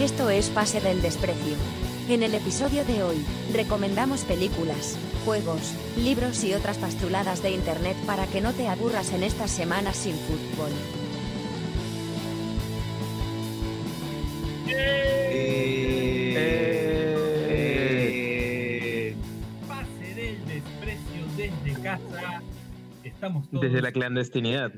[0.00, 1.56] Esto es Pase del Desprecio.
[2.10, 3.16] En el episodio de hoy,
[3.54, 9.22] recomendamos películas, juegos, libros y otras pastruladas de internet para que no te aburras en
[9.22, 10.70] estas semanas sin fútbol.
[14.68, 15.56] Eh,
[19.66, 22.42] Pase del desprecio desde casa.
[23.02, 24.72] Estamos todos Desde la clandestinidad.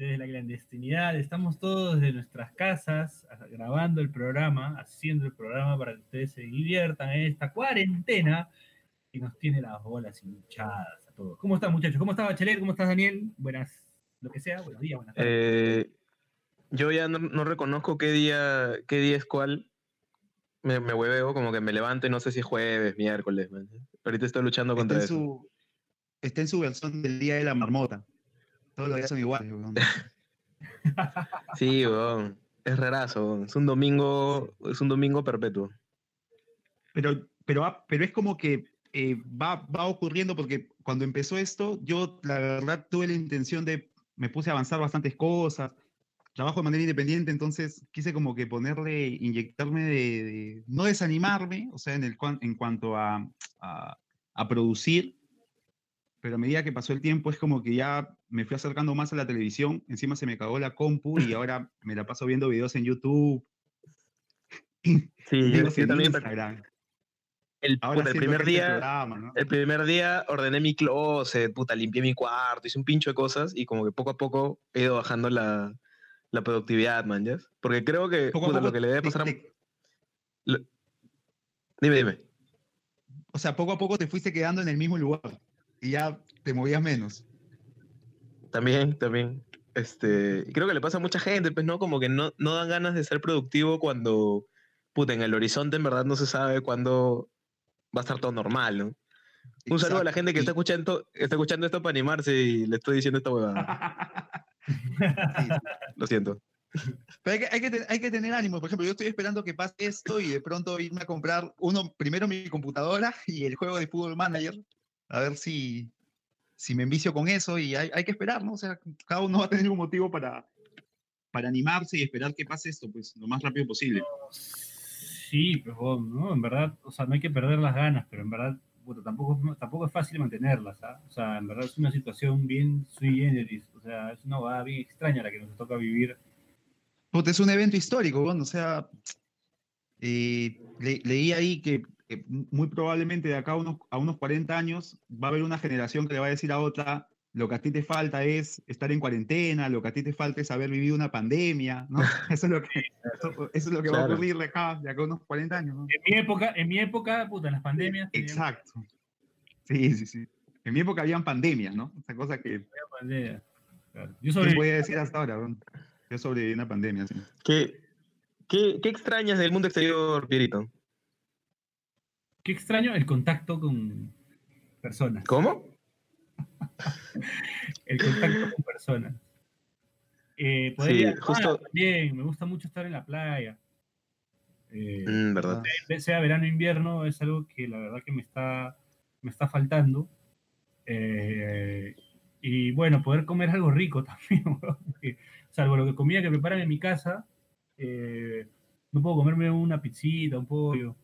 [0.00, 5.92] Desde la clandestinidad, estamos todos desde nuestras casas grabando el programa, haciendo el programa para
[5.92, 8.48] que ustedes se diviertan en esta cuarentena
[9.12, 11.36] y nos tiene las bolas hinchadas a todos.
[11.36, 11.98] ¿Cómo están muchachos?
[11.98, 12.58] ¿Cómo está Bachelet?
[12.58, 13.30] ¿Cómo estás Daniel?
[13.36, 15.32] Buenas, lo que sea, buenos días, buenas tardes.
[15.36, 15.90] Eh,
[16.70, 19.66] yo ya no, no reconozco qué día, qué día es cuál.
[20.62, 23.50] Me, me hueveo, como que me levanto y no sé si es jueves, miércoles.
[23.50, 23.68] man.
[24.02, 25.14] Ahorita estoy luchando Está contra en, eso.
[25.14, 25.50] su,
[26.22, 28.02] está en su versión del día de la marmota.
[28.80, 29.52] Todos los días son iguales.
[29.52, 29.74] weón.
[31.56, 32.38] Sí, weón.
[32.64, 33.42] Es rarazo.
[33.44, 35.70] Es un domingo, es un domingo perpetuo.
[36.92, 41.78] Pero, pero, va- pero es como que eh, va, va ocurriendo porque cuando empezó esto,
[41.82, 45.70] yo la verdad tuve la intención de, me puse a avanzar bastantes cosas,
[46.34, 51.78] trabajo de manera independiente, entonces quise como que ponerle, inyectarme de, de- no desanimarme, o
[51.78, 53.26] sea, en, el, en cuanto a,
[53.60, 53.98] a,
[54.34, 55.16] a producir,
[56.20, 59.12] pero a medida que pasó el tiempo es como que ya me fui acercando más
[59.12, 62.48] a la televisión, encima se me cagó la compu y ahora me la paso viendo
[62.48, 63.44] videos en YouTube,
[64.84, 66.06] Sí, yo, también.
[66.12, 66.62] Instagram.
[67.60, 69.32] El, Ahora puta, el primer día, programa, ¿no?
[69.36, 73.52] el primer día ordené mi closet, puta, limpié mi cuarto, hice un pincho de cosas
[73.54, 75.74] y como que poco a poco he ido bajando la,
[76.30, 77.36] la productividad, man, ¿ya?
[77.60, 79.24] Porque creo que Poco a puta, poco lo que le debe te- pasar a...
[79.26, 79.54] te-
[80.46, 80.58] lo-
[81.82, 82.20] Dime, dime.
[83.32, 85.38] o sea, poco a poco te fuiste quedando en el mismo lugar
[85.82, 87.26] y ya te movías menos.
[88.50, 89.44] También, también.
[89.74, 91.78] Este, creo que le pasa a mucha gente, pues, ¿no?
[91.78, 94.46] Como que no, no dan ganas de ser productivo cuando,
[94.92, 97.30] puta, en el horizonte en verdad no se sabe cuándo
[97.96, 98.92] va a estar todo normal, ¿no?
[99.70, 102.76] Un saludo a la gente que está escuchando, está escuchando esto para animarse y le
[102.76, 104.30] estoy diciendo esta huevada.
[104.66, 104.72] Sí,
[105.96, 106.40] Lo siento.
[107.22, 108.60] Pero hay que, hay, que te- hay que tener ánimo.
[108.60, 111.92] Por ejemplo, yo estoy esperando que pase esto y de pronto irme a comprar uno,
[111.96, 114.54] primero mi computadora y el juego de Football Manager.
[115.08, 115.90] A ver si,
[116.60, 118.52] si me envicio con eso y hay, hay que esperar, ¿no?
[118.52, 120.46] O sea, cada uno va a tener un motivo para,
[121.30, 124.02] para animarse y esperar que pase esto, pues, lo más rápido posible.
[124.30, 126.32] Sí, bueno, ¿no?
[126.34, 128.58] En verdad, o sea, no hay que perder las ganas, pero en verdad,
[129.02, 131.00] tampoco, tampoco es fácil mantenerlas, ¿ah?
[131.08, 134.62] O sea, en verdad es una situación bien sui generis, o sea, es una huevada
[134.62, 136.18] bien extraña la que nos toca vivir.
[137.10, 138.86] Puta, es un evento histórico, bueno, o sea,
[140.00, 144.58] eh, le- leí ahí que eh, muy probablemente de acá a unos, a unos 40
[144.58, 147.54] años va a haber una generación que le va a decir a otra, lo que
[147.54, 150.50] a ti te falta es estar en cuarentena, lo que a ti te falta es
[150.50, 152.00] haber vivido una pandemia, ¿no?
[152.30, 154.90] Eso es lo que, eso, eso es lo que va a ocurrir de acá, de
[154.90, 155.82] acá a unos 40 años, ¿no?
[155.82, 158.72] En mi época, en mi época, puta, en las pandemias, Exacto.
[159.66, 160.26] Sí, sí, sí.
[160.64, 161.92] En mi época habían pandemias, ¿no?
[161.96, 162.66] Esa cosa que
[162.98, 163.40] pandemia.
[163.92, 164.10] Claro.
[164.10, 164.56] Yo ¿quién sobreviví.
[164.56, 165.38] podía decir hasta ahora?
[166.10, 167.14] Yo sobreviví a una pandemia, sí.
[167.44, 167.80] ¿Qué,
[168.48, 170.68] qué, qué extrañas del mundo exterior, Pierito?
[172.42, 174.12] Qué extraño el contacto con
[174.80, 175.24] personas.
[175.24, 175.76] ¿Cómo?
[177.86, 179.14] El contacto con personas.
[180.36, 183.58] Eh, poder ir Sí, a justo- también, me gusta mucho estar en la playa.
[184.72, 185.62] Eh, Mm, ¿verdad?
[185.98, 188.76] Sea verano o invierno, es algo que la verdad que me está,
[189.22, 190.08] me está faltando.
[190.86, 191.94] Eh,
[192.40, 194.02] y bueno, poder comer algo rico
[194.38, 195.18] también, porque,
[195.50, 197.26] salvo lo que comida que preparan en mi casa,
[197.76, 198.46] eh,
[198.92, 200.96] no puedo comerme una pizzita, un pollo.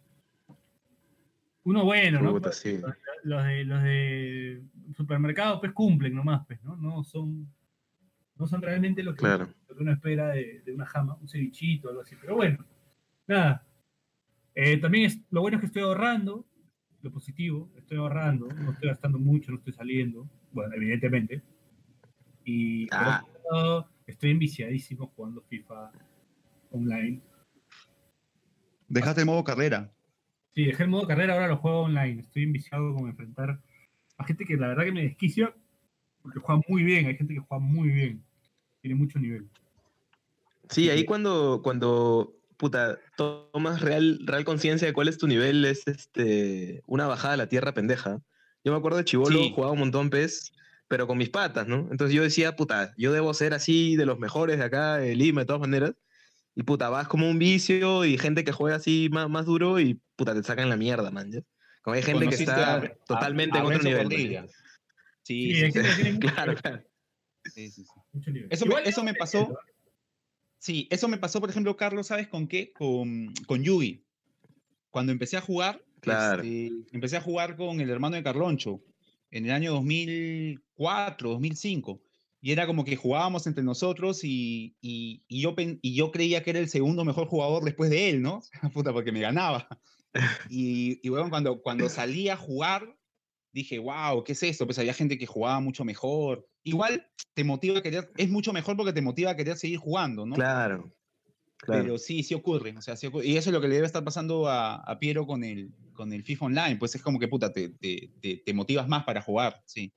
[1.66, 2.30] Uno bueno, ¿no?
[2.30, 2.78] Puta, sí.
[2.78, 2.94] Los,
[3.24, 4.62] los de, los de
[4.96, 6.76] supermercado pues cumplen nomás, pues, ¿no?
[6.76, 7.52] No son,
[8.36, 9.48] no son realmente lo que, Claro.
[9.68, 12.14] lo que uno espera de, de una jama, un cevichito, algo así.
[12.20, 12.64] Pero bueno,
[13.26, 13.66] nada.
[14.54, 16.46] Eh, también es, lo bueno es que estoy ahorrando,
[17.02, 21.42] lo positivo, estoy ahorrando, no estoy gastando mucho, no estoy saliendo, bueno, evidentemente.
[22.44, 23.24] Y por Ah.
[23.28, 25.90] otro lado, estoy enviciadísimo jugando FIFA
[26.70, 27.20] online.
[28.88, 29.92] Dejaste el modo carrera.
[30.56, 32.22] Sí, dejé el modo carrera, ahora lo juego online.
[32.22, 33.60] Estoy enviciado con enfrentar
[34.16, 35.54] a gente que la verdad que me desquicia
[36.22, 37.06] porque juega muy bien.
[37.06, 38.24] Hay gente que juega muy bien.
[38.80, 39.46] Tiene mucho nivel.
[40.70, 45.86] Sí, ahí cuando, cuando puta, tomas real, real conciencia de cuál es tu nivel, es
[45.86, 48.22] este, una bajada a la tierra pendeja.
[48.64, 49.52] Yo me acuerdo de Chivolo, Sí.
[49.54, 50.54] jugaba un montón PES,
[50.88, 51.86] pero con mis patas, ¿no?
[51.90, 55.42] Entonces yo decía, puta, yo debo ser así de los mejores de acá, de Lima,
[55.42, 55.92] de todas maneras.
[56.58, 60.00] Y puta, vas como un vicio y gente que juega así más, más duro y
[60.16, 61.30] puta, te sacan la mierda, man.
[61.30, 61.42] ¿ya?
[61.82, 64.48] Como hay gente que está a- totalmente a en otro nivel.
[65.22, 65.80] Sí, Sí, sí,
[66.20, 66.82] claro, nivel, claro.
[67.44, 68.46] Sí, sí, sí.
[68.48, 69.54] Eso me- eso me pasó.
[70.58, 72.72] Sí, eso me pasó, por ejemplo, Carlos, ¿sabes con qué?
[72.72, 74.02] Con, con Yugi.
[74.90, 76.42] Cuando empecé a jugar, Claro.
[76.42, 78.82] este, empecé a jugar con el hermano de Carloncho
[79.30, 82.00] en el año 2004, 2005.
[82.40, 86.50] Y era como que jugábamos entre nosotros y, y, y yo, y yo creía que
[86.50, 88.42] era el segundo mejor jugador después de él, ¿no?
[88.74, 89.68] Puta, porque me ganaba.
[90.48, 92.96] Y, y bueno, cuando, cuando salí a jugar,
[93.52, 94.66] dije, wow, ¿qué es esto?
[94.66, 96.46] Pues había gente que jugaba mucho mejor.
[96.62, 100.26] Igual te motiva a querer, es mucho mejor porque te motiva a querer seguir jugando,
[100.26, 100.34] ¿no?
[100.34, 100.92] Claro.
[101.58, 101.82] Claro.
[101.82, 102.74] Pero sí, sí ocurre.
[102.76, 103.26] O sea, sí ocurre.
[103.26, 106.12] Y eso es lo que le debe estar pasando a, a Piero con el, con
[106.12, 106.76] el FIFA Online.
[106.76, 109.92] Pues es como que, puta, te, te, te, te motivas más para jugar, sí.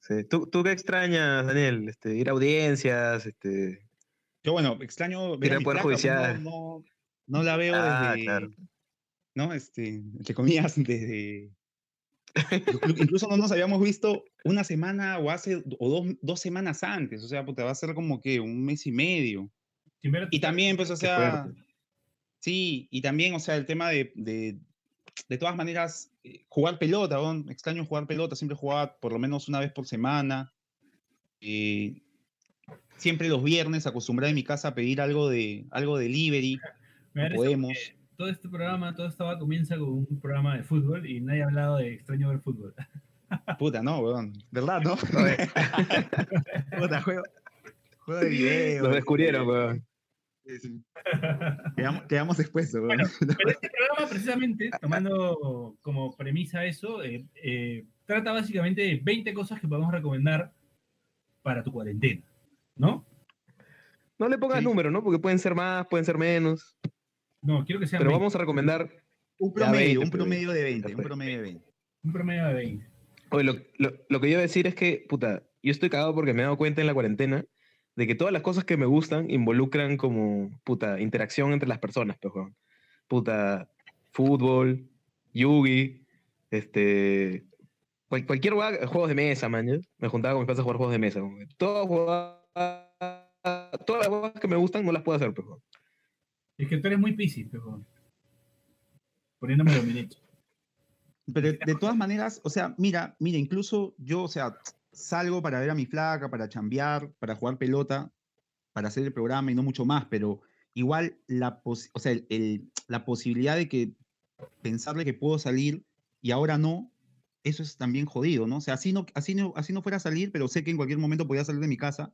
[0.00, 0.24] Sí.
[0.24, 1.88] ¿Tú, ¿Tú qué extrañas, Daniel?
[1.88, 3.86] Este, ir a audiencias, este.
[4.42, 6.42] Yo, bueno, extraño ver Ir a Poder pues, Judicial.
[6.42, 6.84] No, no,
[7.26, 8.24] no la veo Ah, desde...
[8.24, 8.50] claro.
[9.34, 9.52] ¿No?
[9.52, 11.50] Este, entre comillas, desde...
[12.34, 17.22] Inclu- Incluso no nos habíamos visto una semana o hace o dos, dos semanas antes.
[17.22, 19.50] O sea, puta, va a ser como que un mes y medio.
[20.30, 21.46] Y también, pues, o sea,
[22.38, 24.58] sí, y también, o sea, el tema de, de,
[25.28, 29.48] de todas maneras, eh, jugar pelota, weón, extraño jugar pelota, siempre jugaba por lo menos
[29.48, 30.52] una vez por semana.
[31.40, 32.02] eh,
[32.96, 36.60] siempre los viernes acostumbraba en mi casa a pedir algo de algo de delivery,
[37.14, 37.72] Me no podemos.
[38.16, 41.46] Todo este programa, todo esto va comienza con un programa de fútbol y nadie ha
[41.46, 42.74] hablado de extraño ver fútbol.
[43.58, 44.96] Puta, no, weón, ¿verdad, no?
[46.78, 47.22] Puta, juego,
[48.00, 48.82] juego de video.
[48.82, 49.89] Lo descubrieron, weón.
[50.58, 50.82] Sí.
[51.76, 52.36] Quedamos.
[52.80, 59.32] Bueno, Pero este programa, precisamente, tomando como premisa eso, eh, eh, trata básicamente de 20
[59.34, 60.52] cosas que podemos recomendar
[61.42, 62.22] para tu cuarentena,
[62.76, 63.06] ¿no?
[64.18, 64.64] No le pongas Sí.
[64.64, 65.02] número, ¿no?
[65.02, 66.76] Porque pueden ser más, pueden ser menos.
[67.42, 68.90] No, quiero que sea Pero 20, vamos a recomendar.
[69.38, 71.64] Un promedio, 20, un promedio de 20, un promedio de 20.
[72.04, 72.86] un promedio de 20.
[73.30, 76.14] Oye, lo, lo- lo que yo iba a decir es que, puta, yo estoy cagado
[76.14, 77.44] porque me he dado cuenta en la cuarentena
[77.96, 82.16] de que todas las cosas que me gustan involucran como, puta, interacción entre las personas,
[82.20, 82.56] pues, weón.
[83.08, 83.68] Puta,
[84.12, 84.88] fútbol,
[85.34, 86.06] yugi,
[86.50, 87.44] este,
[88.08, 89.78] cual- cualquier hueá- juegos de mesa, man, ¿ya?
[89.98, 91.20] Me juntaba con mis padres a jugar juegos de mesa.
[91.20, 91.86] que Todas,
[93.86, 95.62] todas las huevas que me gustan no las puedo hacer, pues, weón.
[96.58, 97.84] Es que tú eres muy piscis, pero
[99.38, 100.18] poniéndome lo derecho.
[101.32, 104.58] Pero de, de todas maneras, o sea, mira, mira, incluso yo, o sea,
[104.92, 108.12] salgo para ver a mi flaca, para chambear, para jugar pelota,
[108.72, 110.40] para hacer el programa y no mucho más, pero
[110.74, 113.92] igual la, pos- o sea, el- el- la posibilidad de que
[114.62, 115.84] pensarle que puedo salir
[116.22, 116.90] y ahora no,
[117.44, 118.58] eso es también jodido, ¿no?
[118.58, 120.76] O sea, así no, así no, así no fuera a salir, pero sé que en
[120.76, 122.12] cualquier momento podía salir de mi casa.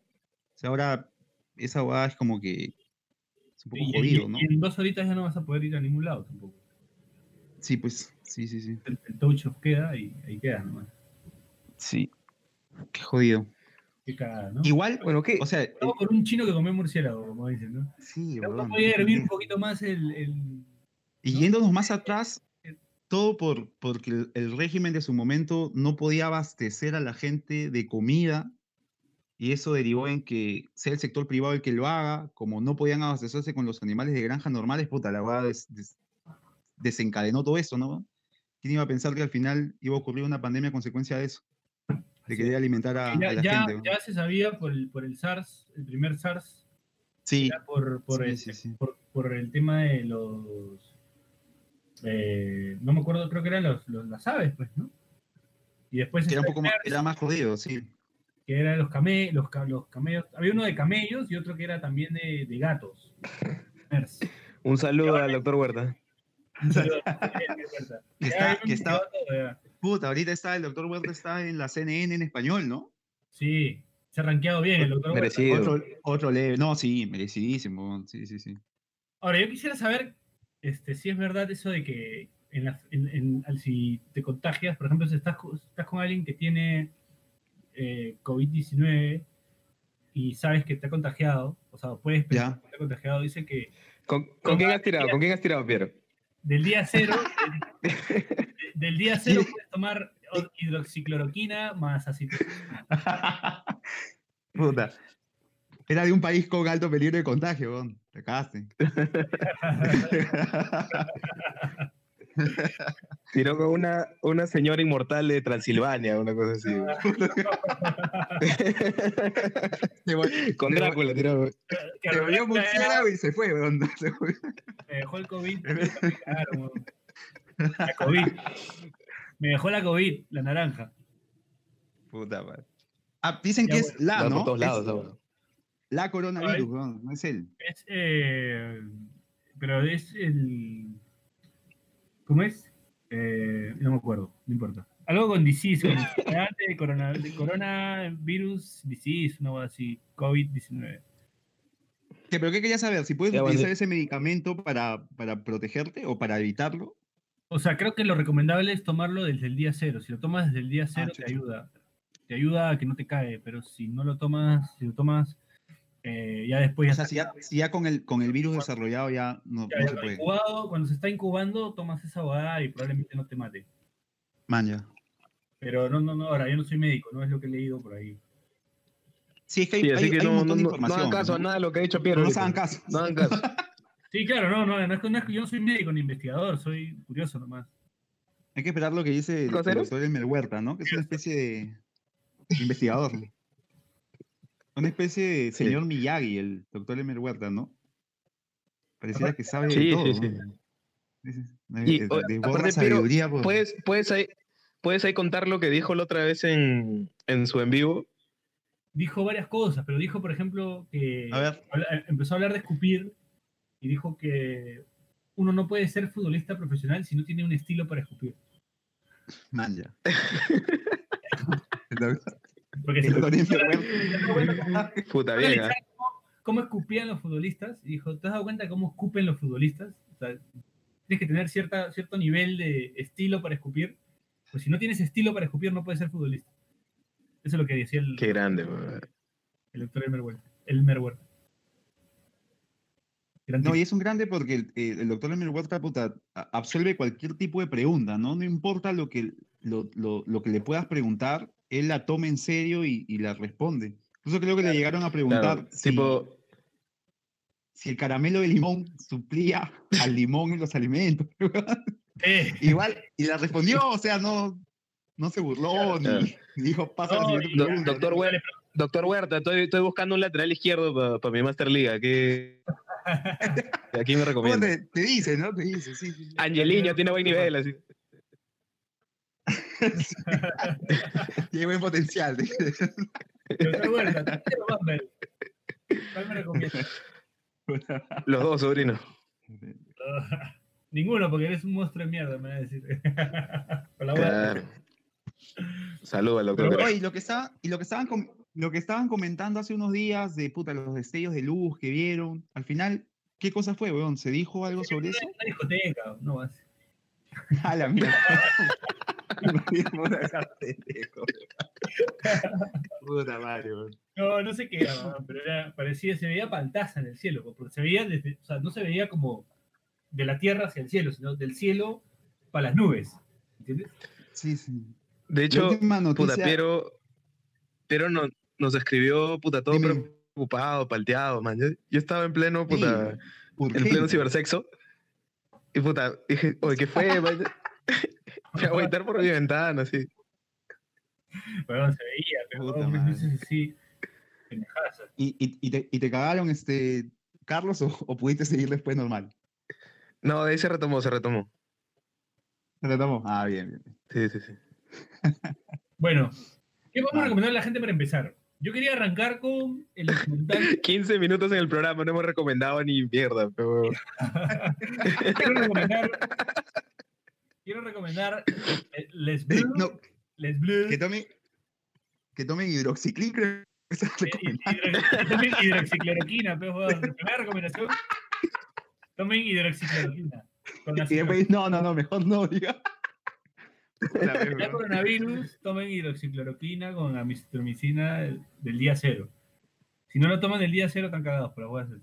[0.54, 1.10] O sea, ahora
[1.56, 2.74] esa hueá es como que
[3.56, 4.38] es un poco Y, y- jodido, ¿no?
[4.40, 6.54] y en dos horitas ya no vas a poder ir a ningún lado tampoco.
[7.60, 8.78] Sí, pues, sí, sí, sí.
[8.84, 10.86] El, el touch off queda y ahí queda nomás.
[11.76, 12.10] Sí.
[12.92, 13.46] Qué jodido.
[14.04, 14.60] Qué cagada, ¿no?
[14.64, 15.38] Igual, Bueno, ¿qué?
[15.40, 17.92] o sea, el- por un chino que comió murciélago, como dicen, ¿no?
[17.98, 20.64] sí, weón, podía hervir un poquito más el, el-
[21.22, 21.40] Y ¿no?
[21.40, 22.42] yéndonos más atrás,
[23.08, 27.70] todo por, porque el, el régimen de su momento no podía abastecer a la gente
[27.70, 28.52] de comida
[29.38, 32.76] y eso derivó en que sea el sector privado el que lo haga, como no
[32.76, 35.98] podían abastecerse con los animales de granja normales, puta, la verdad des- des-
[36.76, 38.06] desencadenó todo eso, ¿no?
[38.60, 41.24] ¿Quién iba a pensar que al final iba a ocurrir una pandemia a consecuencia de
[41.26, 41.42] eso?
[42.26, 43.88] De querer alimentar a, a ya, la ya- gente.
[43.90, 46.64] ya se sabía por el, por el SARS, el primer SARS,
[47.24, 48.68] Sí, era por, por, sí, sí, sí.
[48.78, 50.94] por, por el tema de los.
[52.04, 54.90] eh, no me acuerdo, creo que eran los, los- las aves, pues, ¿no?
[55.90, 57.80] Y después que era un poco el más, era más jodido, sí.
[58.46, 60.24] que eran los, came, los, los camellos.
[60.34, 63.12] Había uno de camellos y otro que era también de, de gatos.
[64.62, 65.96] Un saludo al doctor Huerta.
[66.62, 69.60] Un saludo a- Que Ya, está- ya me que está- investigó todo, ya.
[69.86, 72.90] Puta, ahorita está, el doctor Huerta está en la CNN en español, ¿no?
[73.30, 75.12] Sí, se ha rankeado bien el doctor.
[75.12, 75.20] Huerta.
[75.22, 75.60] Merecido.
[75.60, 76.56] Otro, otro leve.
[76.56, 78.02] No, sí, merecidísimo.
[78.08, 78.58] Sí, sí, sí.
[79.20, 80.16] Ahora, yo quisiera saber
[80.60, 84.76] este, si es verdad eso de que en la- en- en- al- si te contagias,
[84.76, 86.90] por ejemplo, si estás, co- estás con alguien que tiene
[87.74, 89.22] eh, COVID-19
[90.14, 92.60] y sabes que te ha contagiado, o sea, puedes pensar Ya.
[92.62, 93.70] que te ha contagiado, dice que
[94.06, 95.08] ¿Con, con quién has tirado?
[95.10, 95.90] ¿Con quién has tirado, Piero?
[96.42, 97.12] del día cero,
[98.76, 100.12] del día cero puedes tomar
[100.58, 102.86] hidroxicloroquina más acetilcolina.
[104.52, 104.92] Puta.
[105.88, 107.98] Era de un país con alto peligro de contagio, weón.
[108.12, 108.66] Te cagaste.
[113.32, 116.68] Tiró con una, una señora inmortal de Transilvania, una cosa así.
[120.58, 121.48] con Drácula tiró.
[122.02, 123.80] Que Se volvió murciélago y se fue, weón.
[123.96, 124.34] Se fue.
[124.86, 125.62] Me dejó el COVID.
[125.62, 126.84] Claro, weón.
[127.58, 128.26] La COVID.
[129.38, 130.92] Me dejó la COVID, la naranja.
[132.10, 132.64] Puta madre.
[133.22, 134.36] Ah, dicen Ya, que es la, ¿no?
[134.36, 135.10] por todos Es- lados, ahora.
[135.90, 137.48] la coronavirus, weón, no es él.
[137.58, 138.80] Es, eh,
[139.58, 140.94] pero es el.
[142.24, 142.72] ¿Cómo es?
[143.10, 144.86] Eh, no me acuerdo, no importa.
[145.06, 151.00] Algo con disease, con de, corona, de coronavirus disease, una cosa así, COVID-19.
[152.30, 153.04] ¿Qué, ¿Pero qué querías saber?
[153.04, 153.52] ¿Si puedes Ya, bueno.
[153.52, 156.96] utilizar ese medicamento para, para protegerte o para evitarlo?
[157.48, 160.00] O sea, creo que lo recomendable es tomarlo desde el día cero.
[160.00, 161.70] Si lo tomas desde el día cero, te ayuda.
[162.26, 165.38] Te ayuda a que no te cae, pero si no lo tomas, si lo tomas
[166.02, 168.56] eh, ya después O ya sea, si ya, si ya con, el, con el virus
[168.56, 170.14] desarrollado ya no, Ya, no ya se puede.
[170.14, 173.66] incubado, cuando se está incubando, tomas esa bobada y probablemente no te mate.
[174.48, 174.84] Man, ya.
[175.60, 177.80] Pero no, no, no, ahora yo no soy médico, no es lo que he leído
[177.80, 178.18] por ahí.
[179.46, 180.70] Sí, es que hay, Sí, así hay- que hay un no, montón no, de no,
[180.70, 181.00] no información.
[181.00, 181.42] hagan caso a ¿no?
[181.44, 182.22] nada de lo que ha dicho Piero.
[182.22, 182.82] No hagan caso.
[182.88, 183.40] No hagan caso.
[184.16, 186.00] Sí, claro, no, no, no es que, no es que yo no soy médico ni
[186.00, 187.66] investigador, soy curioso nomás.
[188.54, 190.78] Hay que esperar lo que dice el, doctor Elmer Huerta, ¿no?
[190.78, 191.76] Que es una especie de
[192.60, 193.12] investigador.
[194.74, 195.64] Una especie de Sí.
[195.64, 197.70] señor Miyagi, el doctor Elmer Huerta, ¿no?
[198.98, 200.06] Pareciera que sabe Sí, de todo.
[200.06, 201.30] sí, sí.
[201.68, 204.28] de- desborda aparte, sabiduría ¿Puedes, puedes, ahí,
[204.80, 208.06] puedes ahí contar lo que dijo la otra vez en, en su en vivo.
[208.94, 211.64] Dijo varias cosas, pero dijo, por ejemplo, que A ver.
[212.08, 213.12] empezó a hablar de escupir
[213.86, 214.84] y dijo que
[215.36, 218.34] uno no puede ser futbolista profesional si no tiene un estilo para escupir.
[219.52, 219.94] Man, ya.
[221.90, 222.18] El
[222.84, 223.14] Porque el
[224.34, 224.92] Huerta.
[225.10, 225.70] Puta cómo,
[226.42, 229.94] cómo escupían los futbolistas y dijo, ¿te has dado cuenta de cómo escupen los futbolistas?
[230.14, 230.36] O sea,
[231.06, 233.96] tienes que tener cierta, cierto nivel de estilo para escupir.
[234.50, 236.50] Pues si no tienes estilo para escupir, no puedes ser futbolista.
[237.44, 239.00] Eso es lo que decía el, Qué grande, weón.
[239.72, 240.04] el doctor
[240.66, 241.25] Elmer Huerta.
[243.48, 247.34] No, y es un grande porque el, el- el doctor Elmer Huerta puta, absuelve cualquier
[247.34, 248.34] tipo de pregunta, ¿no?
[248.34, 252.38] No importa lo que, lo, lo- lo que le puedas preguntar, él la toma en
[252.38, 253.94] serio y, y la responde.
[254.18, 256.36] Incluso creo que le llegaron a preguntar Claro, si, tipo,
[257.72, 261.26] si el caramelo de limón suplía al limón en los alimentos.
[262.22, 264.58] Eh, Igual, y la respondió, o sea, no,
[265.18, 266.00] no se burló, Claro.
[266.22, 267.90] ni, ni dijo, pasa No, siguiente y- Do- pregunta".
[267.92, 268.38] doctor, Huerta,
[268.72, 272.00] doctor Huerta, estoy, estoy buscando un lateral izquierdo para mi Master Liga.
[272.00, 272.62] ¿Qué,
[273.92, 274.66] aquí me ¿Cómo recomienda?
[274.66, 275.54] te, te dice, no?
[275.54, 276.12] Te dice, sí.
[276.36, 277.56] Angeliño tiene buen nivel.
[277.56, 277.74] Así.
[281.50, 282.36] Tiene buen potencial.
[288.26, 288.98] Los dos, sobrino.
[290.90, 292.82] Ninguno, porque eres un monstruo de mierda, me va a decir.
[293.98, 294.14] Con la.
[294.14, 294.62] Claro.
[296.02, 296.70] Saludos al doctor.
[296.70, 299.60] Pero Oye, y lo que, está, y lo que, estaban, com- lo que estaban comentando
[299.60, 303.04] hace unos días de puta, los destellos de luz que vieron, al final,
[303.38, 304.16] ¿qué cosa fue, weón?
[304.16, 305.18] ¿Se dijo algo sobre eso?
[305.22, 306.50] Una discoteca, no más.
[307.64, 308.14] A la mierda.
[313.06, 313.96] Puta, madre, weón.
[314.16, 317.74] No, no sé qué era, pero era, parecía, se veía pantaza en el cielo, porque
[317.74, 319.44] se veía desde, o sea, no se veía como
[320.10, 322.02] de la tierra hacia el cielo, sino del cielo
[322.50, 323.12] para las nubes.
[323.58, 323.88] ¿Entiendes?
[324.32, 324.82] Sí, sí.
[325.28, 325.70] De hecho,
[326.16, 326.92] puta, Piero,
[327.86, 329.94] Piero no- nos escribió, puta, todo Dime.
[329.94, 331.58] preocupado, palteado, man.
[331.58, 333.16] Yo, yo estaba en pleno, puta,
[333.58, 334.66] en pleno cibersexo.
[335.74, 337.20] Y puta, dije, oye, ¿qué fue?
[337.20, 337.38] man?
[338.54, 340.06] Me voy a aguantar por mi ventana, así.
[341.66, 342.86] Pero se veía, pero Puta
[344.48, 345.02] pendejadas.
[345.16, 347.10] ¿Y, y, y te, y te cagaron, este,
[347.44, 349.30] Carlos, o, o pudiste seguir después normal?
[350.22, 351.50] No, de ahí se retomó, se retomó.
[352.80, 353.22] ¿Tratamos?
[353.26, 353.82] Ah, bien, bien.
[354.10, 355.32] Sí, sí, sí.
[355.98, 356.30] Bueno,
[356.92, 357.24] ¿qué vamos a Vale.
[357.24, 358.34] recomendar a la gente para empezar?
[358.58, 360.80] Yo quería arrancar con el documental.
[360.82, 363.82] 15 minutos en el programa, no hemos recomendado ni mierda, pero...
[365.36, 366.10] quiero recomendar.
[367.64, 368.44] Quiero recomendar
[368.92, 369.72] eh, Les Blue.
[369.76, 369.90] no,
[370.36, 370.88] Les Blue.
[370.88, 371.24] que tomen,
[372.34, 373.64] que tomen hidroxiclín, creo
[374.18, 377.88] que Eh, Tomen hidroxicloroquina, pero joder, primera recomendación.
[379.16, 380.42] Tomen hidroxicloroquina.
[380.84, 382.80] Con Y después, no, no, no, mejor no, diga.
[384.00, 389.28] Ya coronavirus, tomen hidroxicloroquina con amistromicina del, día cero.
[390.08, 391.98] Si no lo toman del día cero, están cagados, pero voy a hacer.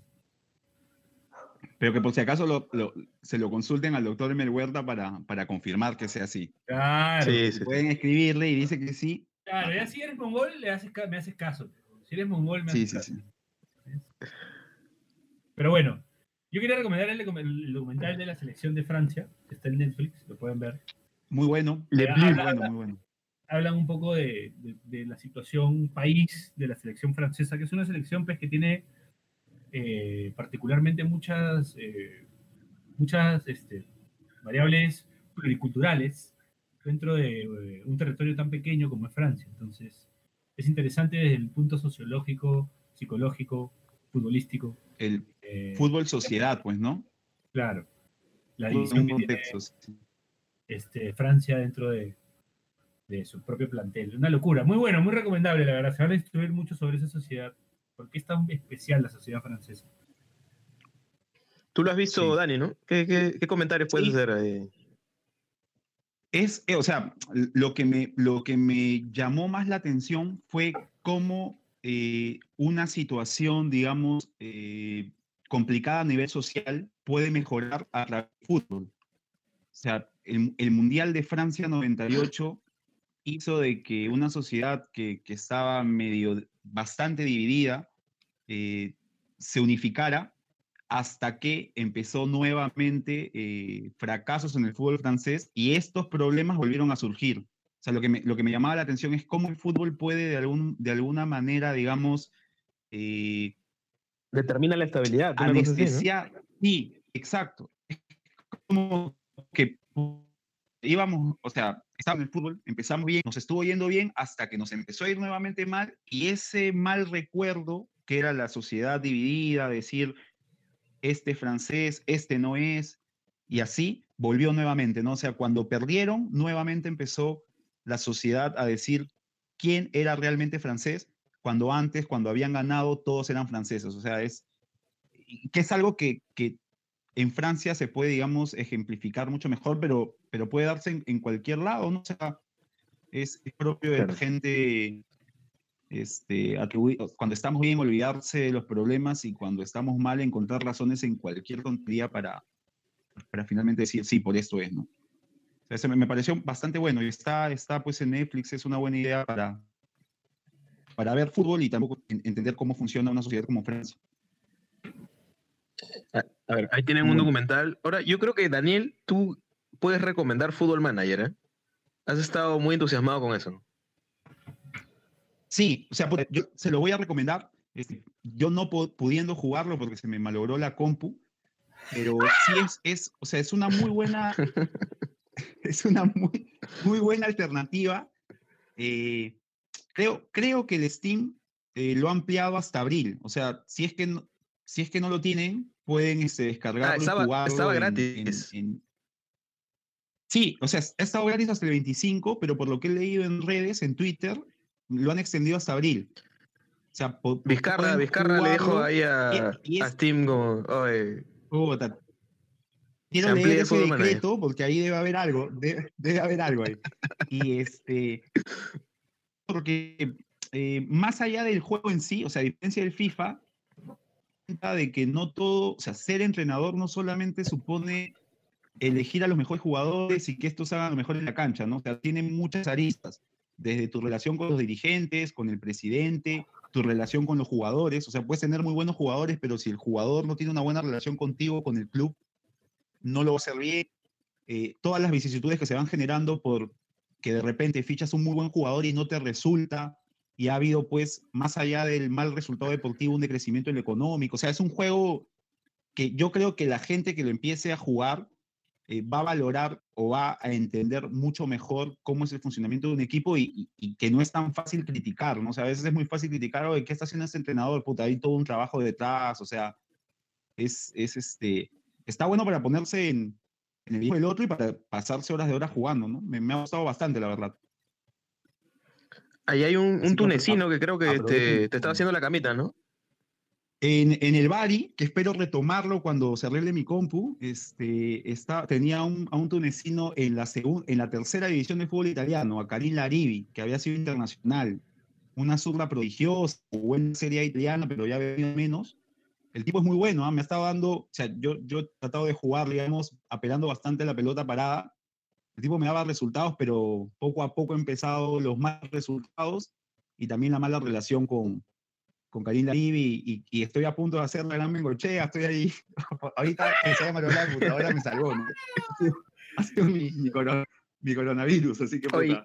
[1.78, 5.18] Pero que por si acaso lo- lo- se lo consulten al doctor Emel Huerta para,
[5.26, 6.52] para confirmar que sea así.
[6.66, 7.64] Claro, Sí, sí.
[7.64, 9.26] Pueden escribirle y dice que sí.
[9.44, 11.70] claro, ya si eres mongol, le haces, me haces caso.
[12.04, 13.12] Si eres mongol, me haces sí, caso.
[13.12, 13.24] sí.
[15.54, 16.02] Pero bueno,
[16.50, 20.26] yo quería recomendar el, el documental de la selección de Francia, que está en Netflix,
[20.28, 20.80] lo pueden ver.
[21.28, 21.86] Muy bueno.
[21.90, 23.00] Le Ya, Muy habla- bueno, muy bueno.
[23.48, 27.72] hablan un poco de, de- de la situación país de la selección francesa, que es
[27.72, 28.84] una selección pues, que tiene
[29.72, 32.26] eh, particularmente muchas, eh,
[32.96, 33.86] muchas este,
[34.44, 36.34] variables pluriculturales
[36.84, 39.46] dentro de eh, un territorio tan pequeño como es Francia.
[39.50, 40.08] Entonces,
[40.56, 43.72] es interesante desde el punto sociológico psicológico,
[44.12, 44.76] futbolístico.
[44.98, 45.24] El
[45.76, 47.02] fútbol sociedad, pues, ¿no?
[47.52, 47.86] Claro.
[48.56, 49.40] La división que tiene.
[50.68, 52.14] Este, Francia dentro de,
[53.08, 54.16] de su propio plantel.
[54.16, 54.64] Una locura.
[54.64, 55.96] Muy bueno, muy recomendable, la verdad.
[55.96, 57.54] Se van a instruir mucho sobre esa sociedad.
[57.96, 59.84] ¿Por qué es tan especial la sociedad francesa?
[61.72, 62.36] Tú lo has visto, Sí.
[62.36, 62.74] Dani, ¿no?
[62.86, 64.14] ¿Qué, qué- qué comentarios puedes Sí.
[64.14, 64.70] hacer ahí?
[66.32, 70.72] Es, eh, o sea, lo que me, lo que me llamó más la atención fue
[71.02, 75.12] cómo eh, una situación, digamos, eh,
[75.48, 78.84] complicada a nivel social puede mejorar a través del fútbol.
[78.84, 82.60] O sea, el, el Mundial de Francia 98
[83.24, 87.90] hizo de que una sociedad que, que estaba medio, bastante dividida,
[88.48, 88.94] eh,
[89.38, 90.34] se unificara
[90.88, 96.96] hasta que empezó nuevamente eh, fracasos en el fútbol francés y estos problemas volvieron a
[96.96, 97.38] surgir.
[97.38, 99.96] O sea, lo que me, lo que me llamaba la atención es cómo el fútbol
[99.96, 102.32] puede de, algún, de alguna manera, digamos,
[102.90, 103.56] eh,
[104.30, 105.36] Determina la estabilidad.
[105.36, 106.40] cosa así, ¿no?
[106.60, 107.70] Sí, exacto.
[107.88, 108.00] Es
[108.66, 109.16] como
[109.52, 109.78] que
[110.82, 114.58] íbamos, o sea, estábamos en el fútbol, empezamos bien, nos estuvo yendo bien hasta que
[114.58, 119.68] nos empezó a ir nuevamente mal y ese mal recuerdo que era la sociedad dividida,
[119.68, 120.14] decir,
[121.02, 123.00] este francés, este no es,
[123.48, 125.12] y así volvió nuevamente, ¿no?
[125.12, 127.42] O sea, cuando perdieron, nuevamente empezó
[127.84, 129.08] la sociedad a decir
[129.56, 131.08] quién era realmente francés,
[131.42, 133.94] cuando antes, cuando habían ganado, todos eran franceses.
[133.94, 134.46] O sea, es
[135.52, 136.56] que es algo que, que
[137.16, 141.58] en Francia se puede, digamos, ejemplificar mucho mejor, pero, pero puede darse en, en cualquier
[141.58, 142.00] lado, ¿no?
[142.00, 142.40] O sea,
[143.10, 144.18] es, es propio de la Claro.
[144.18, 145.04] gente,
[145.88, 146.58] este,
[147.16, 151.62] cuando estamos bien, olvidarse de los problemas y cuando estamos mal, encontrar razones en cualquier
[151.62, 152.44] tontería para,
[153.30, 154.88] para finalmente decir, sí, por esto es, ¿no?
[155.70, 158.76] O sea, me, me pareció bastante bueno y está, está pues en Netflix, es una
[158.76, 159.60] buena idea para,
[160.96, 163.96] para ver fútbol y tampoco en- entender cómo funciona una sociedad como Francia.
[166.46, 167.22] A ver, ahí tienen un Bueno.
[167.22, 167.78] documental.
[167.82, 169.42] Ahora, yo creo que Daniel, tú
[169.78, 171.34] puedes recomendar Fútbol Manager, ¿eh?
[172.06, 173.64] Has estado muy entusiasmado con eso.
[175.48, 177.50] Sí, o sea, puta, yo se lo voy a recomendar.
[177.74, 181.20] este, yo no pu- pudiendo jugarlo porque se me malogró la compu,
[181.92, 184.34] pero sí es, es, o sea, es una muy buena,
[185.62, 188.10] es una muy, muy buena alternativa.
[188.76, 189.38] Eh,
[189.92, 191.38] creo, creo que el Steam
[191.74, 193.18] eh, lo ha ampliado hasta abril.
[193.22, 194.28] O sea, si es que no,
[194.64, 198.52] si es que no lo tienen, pueden este, descargarlo y estaba- jugarlo estaba en- gratis.
[198.52, 198.82] en- en-
[200.28, 203.24] Sí, o sea, ha estado gratis hasta el 25, pero por lo que he leído
[203.24, 204.40] en redes, en Twitter,
[204.88, 206.10] lo han extendido hasta abril.
[206.16, 211.98] O sea, Vizcarra, Vizcarra le dijo ahí a, y- Steam como, oye, puta.
[213.10, 216.76] Quiero Se leer ese decreto porque ahí debe haber algo, debe, debe haber algo ahí.
[217.28, 218.24] Y este,
[219.46, 220.16] porque
[220.52, 223.40] eh, más allá del juego en sí, o sea, a diferencia del FIFA,
[224.46, 228.14] de que no todo, o sea, ser entrenador no solamente supone
[228.78, 231.78] elegir a los mejores jugadores y que estos hagan lo mejor en la cancha, ¿no?
[231.78, 233.22] O sea, tiene muchas aristas,
[233.56, 238.10] desde tu relación con los dirigentes, con el presidente, tu relación con los jugadores, o
[238.10, 241.16] sea, puedes tener muy buenos jugadores, pero si el jugador no tiene una buena relación
[241.16, 242.14] contigo, con el club,
[243.00, 243.88] no lo va a hacer bien.
[244.46, 246.70] Eh, todas las vicisitudes que se van generando por
[247.22, 249.96] que de repente fichas un muy buen jugador y no te resulta,
[250.36, 254.36] y ha habido, pues, más allá del mal resultado deportivo, un decrecimiento en lo económico.
[254.36, 255.28] O sea, es un juego
[255.94, 258.28] que yo creo que la gente que lo empiece a jugar
[258.88, 262.94] eh, va a valorar o va a entender mucho mejor cómo es el funcionamiento de
[262.94, 265.50] un equipo y, y- y que no es tan fácil criticar, ¿no?
[265.50, 267.82] O sea, a veces es muy fácil criticar, oye, ¿qué está haciendo este entrenador?
[267.84, 269.76] Puta, hay todo un trabajo detrás, o sea,
[270.56, 271.70] es, es este,
[272.06, 273.40] está bueno para ponerse en,
[273.86, 276.20] en el viejo del otro y para pasarse horas de horas jugando, ¿no?
[276.22, 277.56] Me, me ha gustado bastante, la verdad.
[279.46, 282.54] Ahí hay un, un tunecino que creo que aprovechen te, te estaba haciendo la camita,
[282.54, 282.74] ¿no?
[283.80, 289.02] En, en el Bari, que espero retomarlo cuando se arregle mi compu, este, está, tenía
[289.02, 292.66] un, a un tunecino en la, segun- en la tercera división de fútbol italiano, a
[292.66, 294.80] Karim Larivi, que había sido internacional.
[295.34, 298.96] Una zurda prodigiosa, buena serie italiana, pero ya venido menos.
[299.52, 300.30] El tipo es muy bueno, ¿ah?
[300.30, 304.04] me ha estado dando, o sea, yo, yo he tratado de jugar, digamos, apelando bastante
[304.04, 304.94] a la pelota parada.
[305.56, 309.70] El tipo me daba resultados, pero poco a poco he empezado los malos resultados
[310.18, 311.62] y también la mala relación con,
[312.30, 315.72] con Karim y, y estoy a punto de hacer la gran Bengochea, estoy ahí.
[316.36, 318.46] Ahorita se llama la computadora me salvó, ¿no?
[319.56, 320.64] Ha sido, mi, mi, coro-
[321.00, 322.36] mi coronavirus, así que Oye,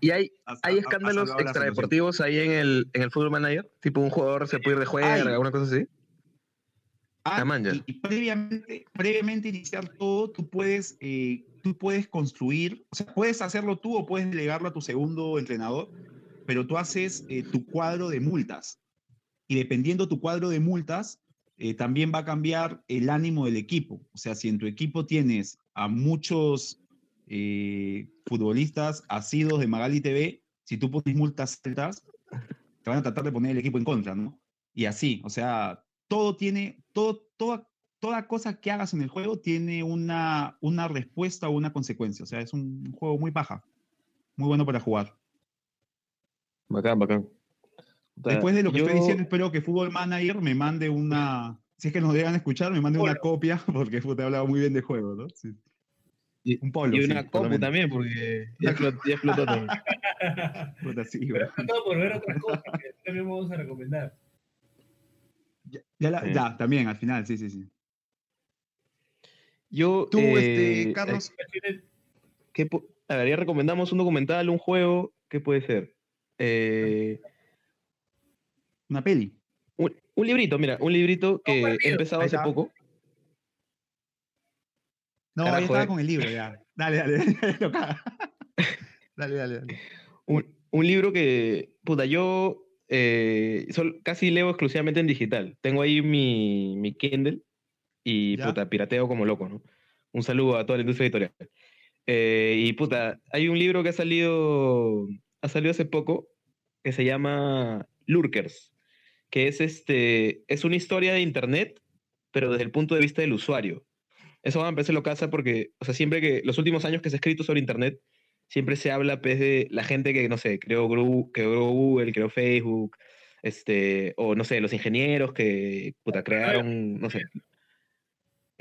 [0.00, 3.72] Y hay, hay ha- ha escándalos extradeportivos ahí en el, en el Fútbol Manager.
[3.80, 5.86] Tipo un jugador se puede ir de juega, alguna cosa así.
[7.24, 7.42] Ah,
[7.86, 13.78] y previamente, previamente iniciar todo, tú puedes, eh, tú puedes construir, o sea, puedes hacerlo
[13.78, 15.90] tú o puedes delegarlo a tu segundo entrenador,
[16.46, 18.80] pero tú haces eh, tu cuadro de multas.
[19.48, 21.20] y dependiendo tu cuadro de multas,
[21.58, 24.00] eh, también va a cambiar el ánimo del equipo.
[24.12, 26.80] O sea, si en tu equipo tienes a muchos
[27.26, 32.02] eh, futbolistas asidos de Magali TV, si tú pones multas altas,
[32.82, 34.40] te van a tratar de poner el equipo en contra, ¿no?
[34.74, 37.68] Y así, o sea, todo tiene, todo, toda,
[38.02, 42.24] toda cosa que hagas en el juego tiene una, una respuesta o una consecuencia.
[42.24, 43.62] O sea, es un juego muy paja,
[44.34, 45.14] muy bueno para jugar.
[46.68, 47.28] Bacán, bacán.
[48.16, 51.94] Después de lo que estoy diciendo, espero que Football Manager me mande una, si es
[51.94, 54.82] que nos dejan escuchar, me mande una copia, porque te he hablado muy bien de
[54.82, 55.28] juego, ¿no?
[55.30, 55.54] Sí.
[56.42, 56.96] Y- Un polo.
[56.96, 57.60] Y sí, una compu menos.
[57.60, 59.68] también, porque ya explotó, ya explotó también.
[60.82, 61.52] Puta, sí, Pero
[61.84, 64.18] por ver otras cosas que también vamos a recomendar.
[65.70, 66.32] Ya, ya la- Sí.
[66.34, 67.68] ya, también, al final, sí, sí, sí.
[69.72, 71.32] Yo, Tú, eh, este, Carlos,
[72.52, 72.68] ¿qué
[73.08, 75.96] a ver, ya recomendamos un documental, un juego, ¿qué puede ser?
[76.36, 77.22] Eh,
[78.90, 79.34] una peli.
[79.76, 82.70] un, un librito, mira, un librito que he empezado hace poco.
[85.34, 85.86] No, Carajo, ya estaba eh.
[85.86, 86.62] con el libro, ya.
[86.74, 87.36] Dale, dale, dale.
[89.16, 89.78] dale, dale, dale.
[90.26, 95.56] Un, un libro que, puta, yo eh, sol- casi leo exclusivamente en digital.
[95.62, 97.40] Tengo ahí mi, mi Kindle
[98.04, 98.46] y, Ya.
[98.46, 99.62] puta, pirateo como loco, ¿no?
[100.12, 101.34] Un saludo a toda la industria editorial.
[102.06, 105.08] Eh, y, puta, hay un libro que ha salido,
[105.40, 106.28] ha salido hace poco
[106.82, 108.72] que se llama Lurkers,
[109.30, 111.80] que es, este, es una historia de Internet,
[112.32, 113.84] pero desde el punto de vista del usuario.
[114.42, 117.10] Eso va a empezar lo casa porque, o sea, siempre que los últimos años que
[117.10, 118.00] se ha escrito sobre Internet,
[118.48, 120.88] siempre se habla pues, de la gente que, no sé, creó,
[121.32, 122.96] creó Google, creó Facebook,
[123.42, 127.22] este, o no sé, los ingenieros que puta, crearon, no sé.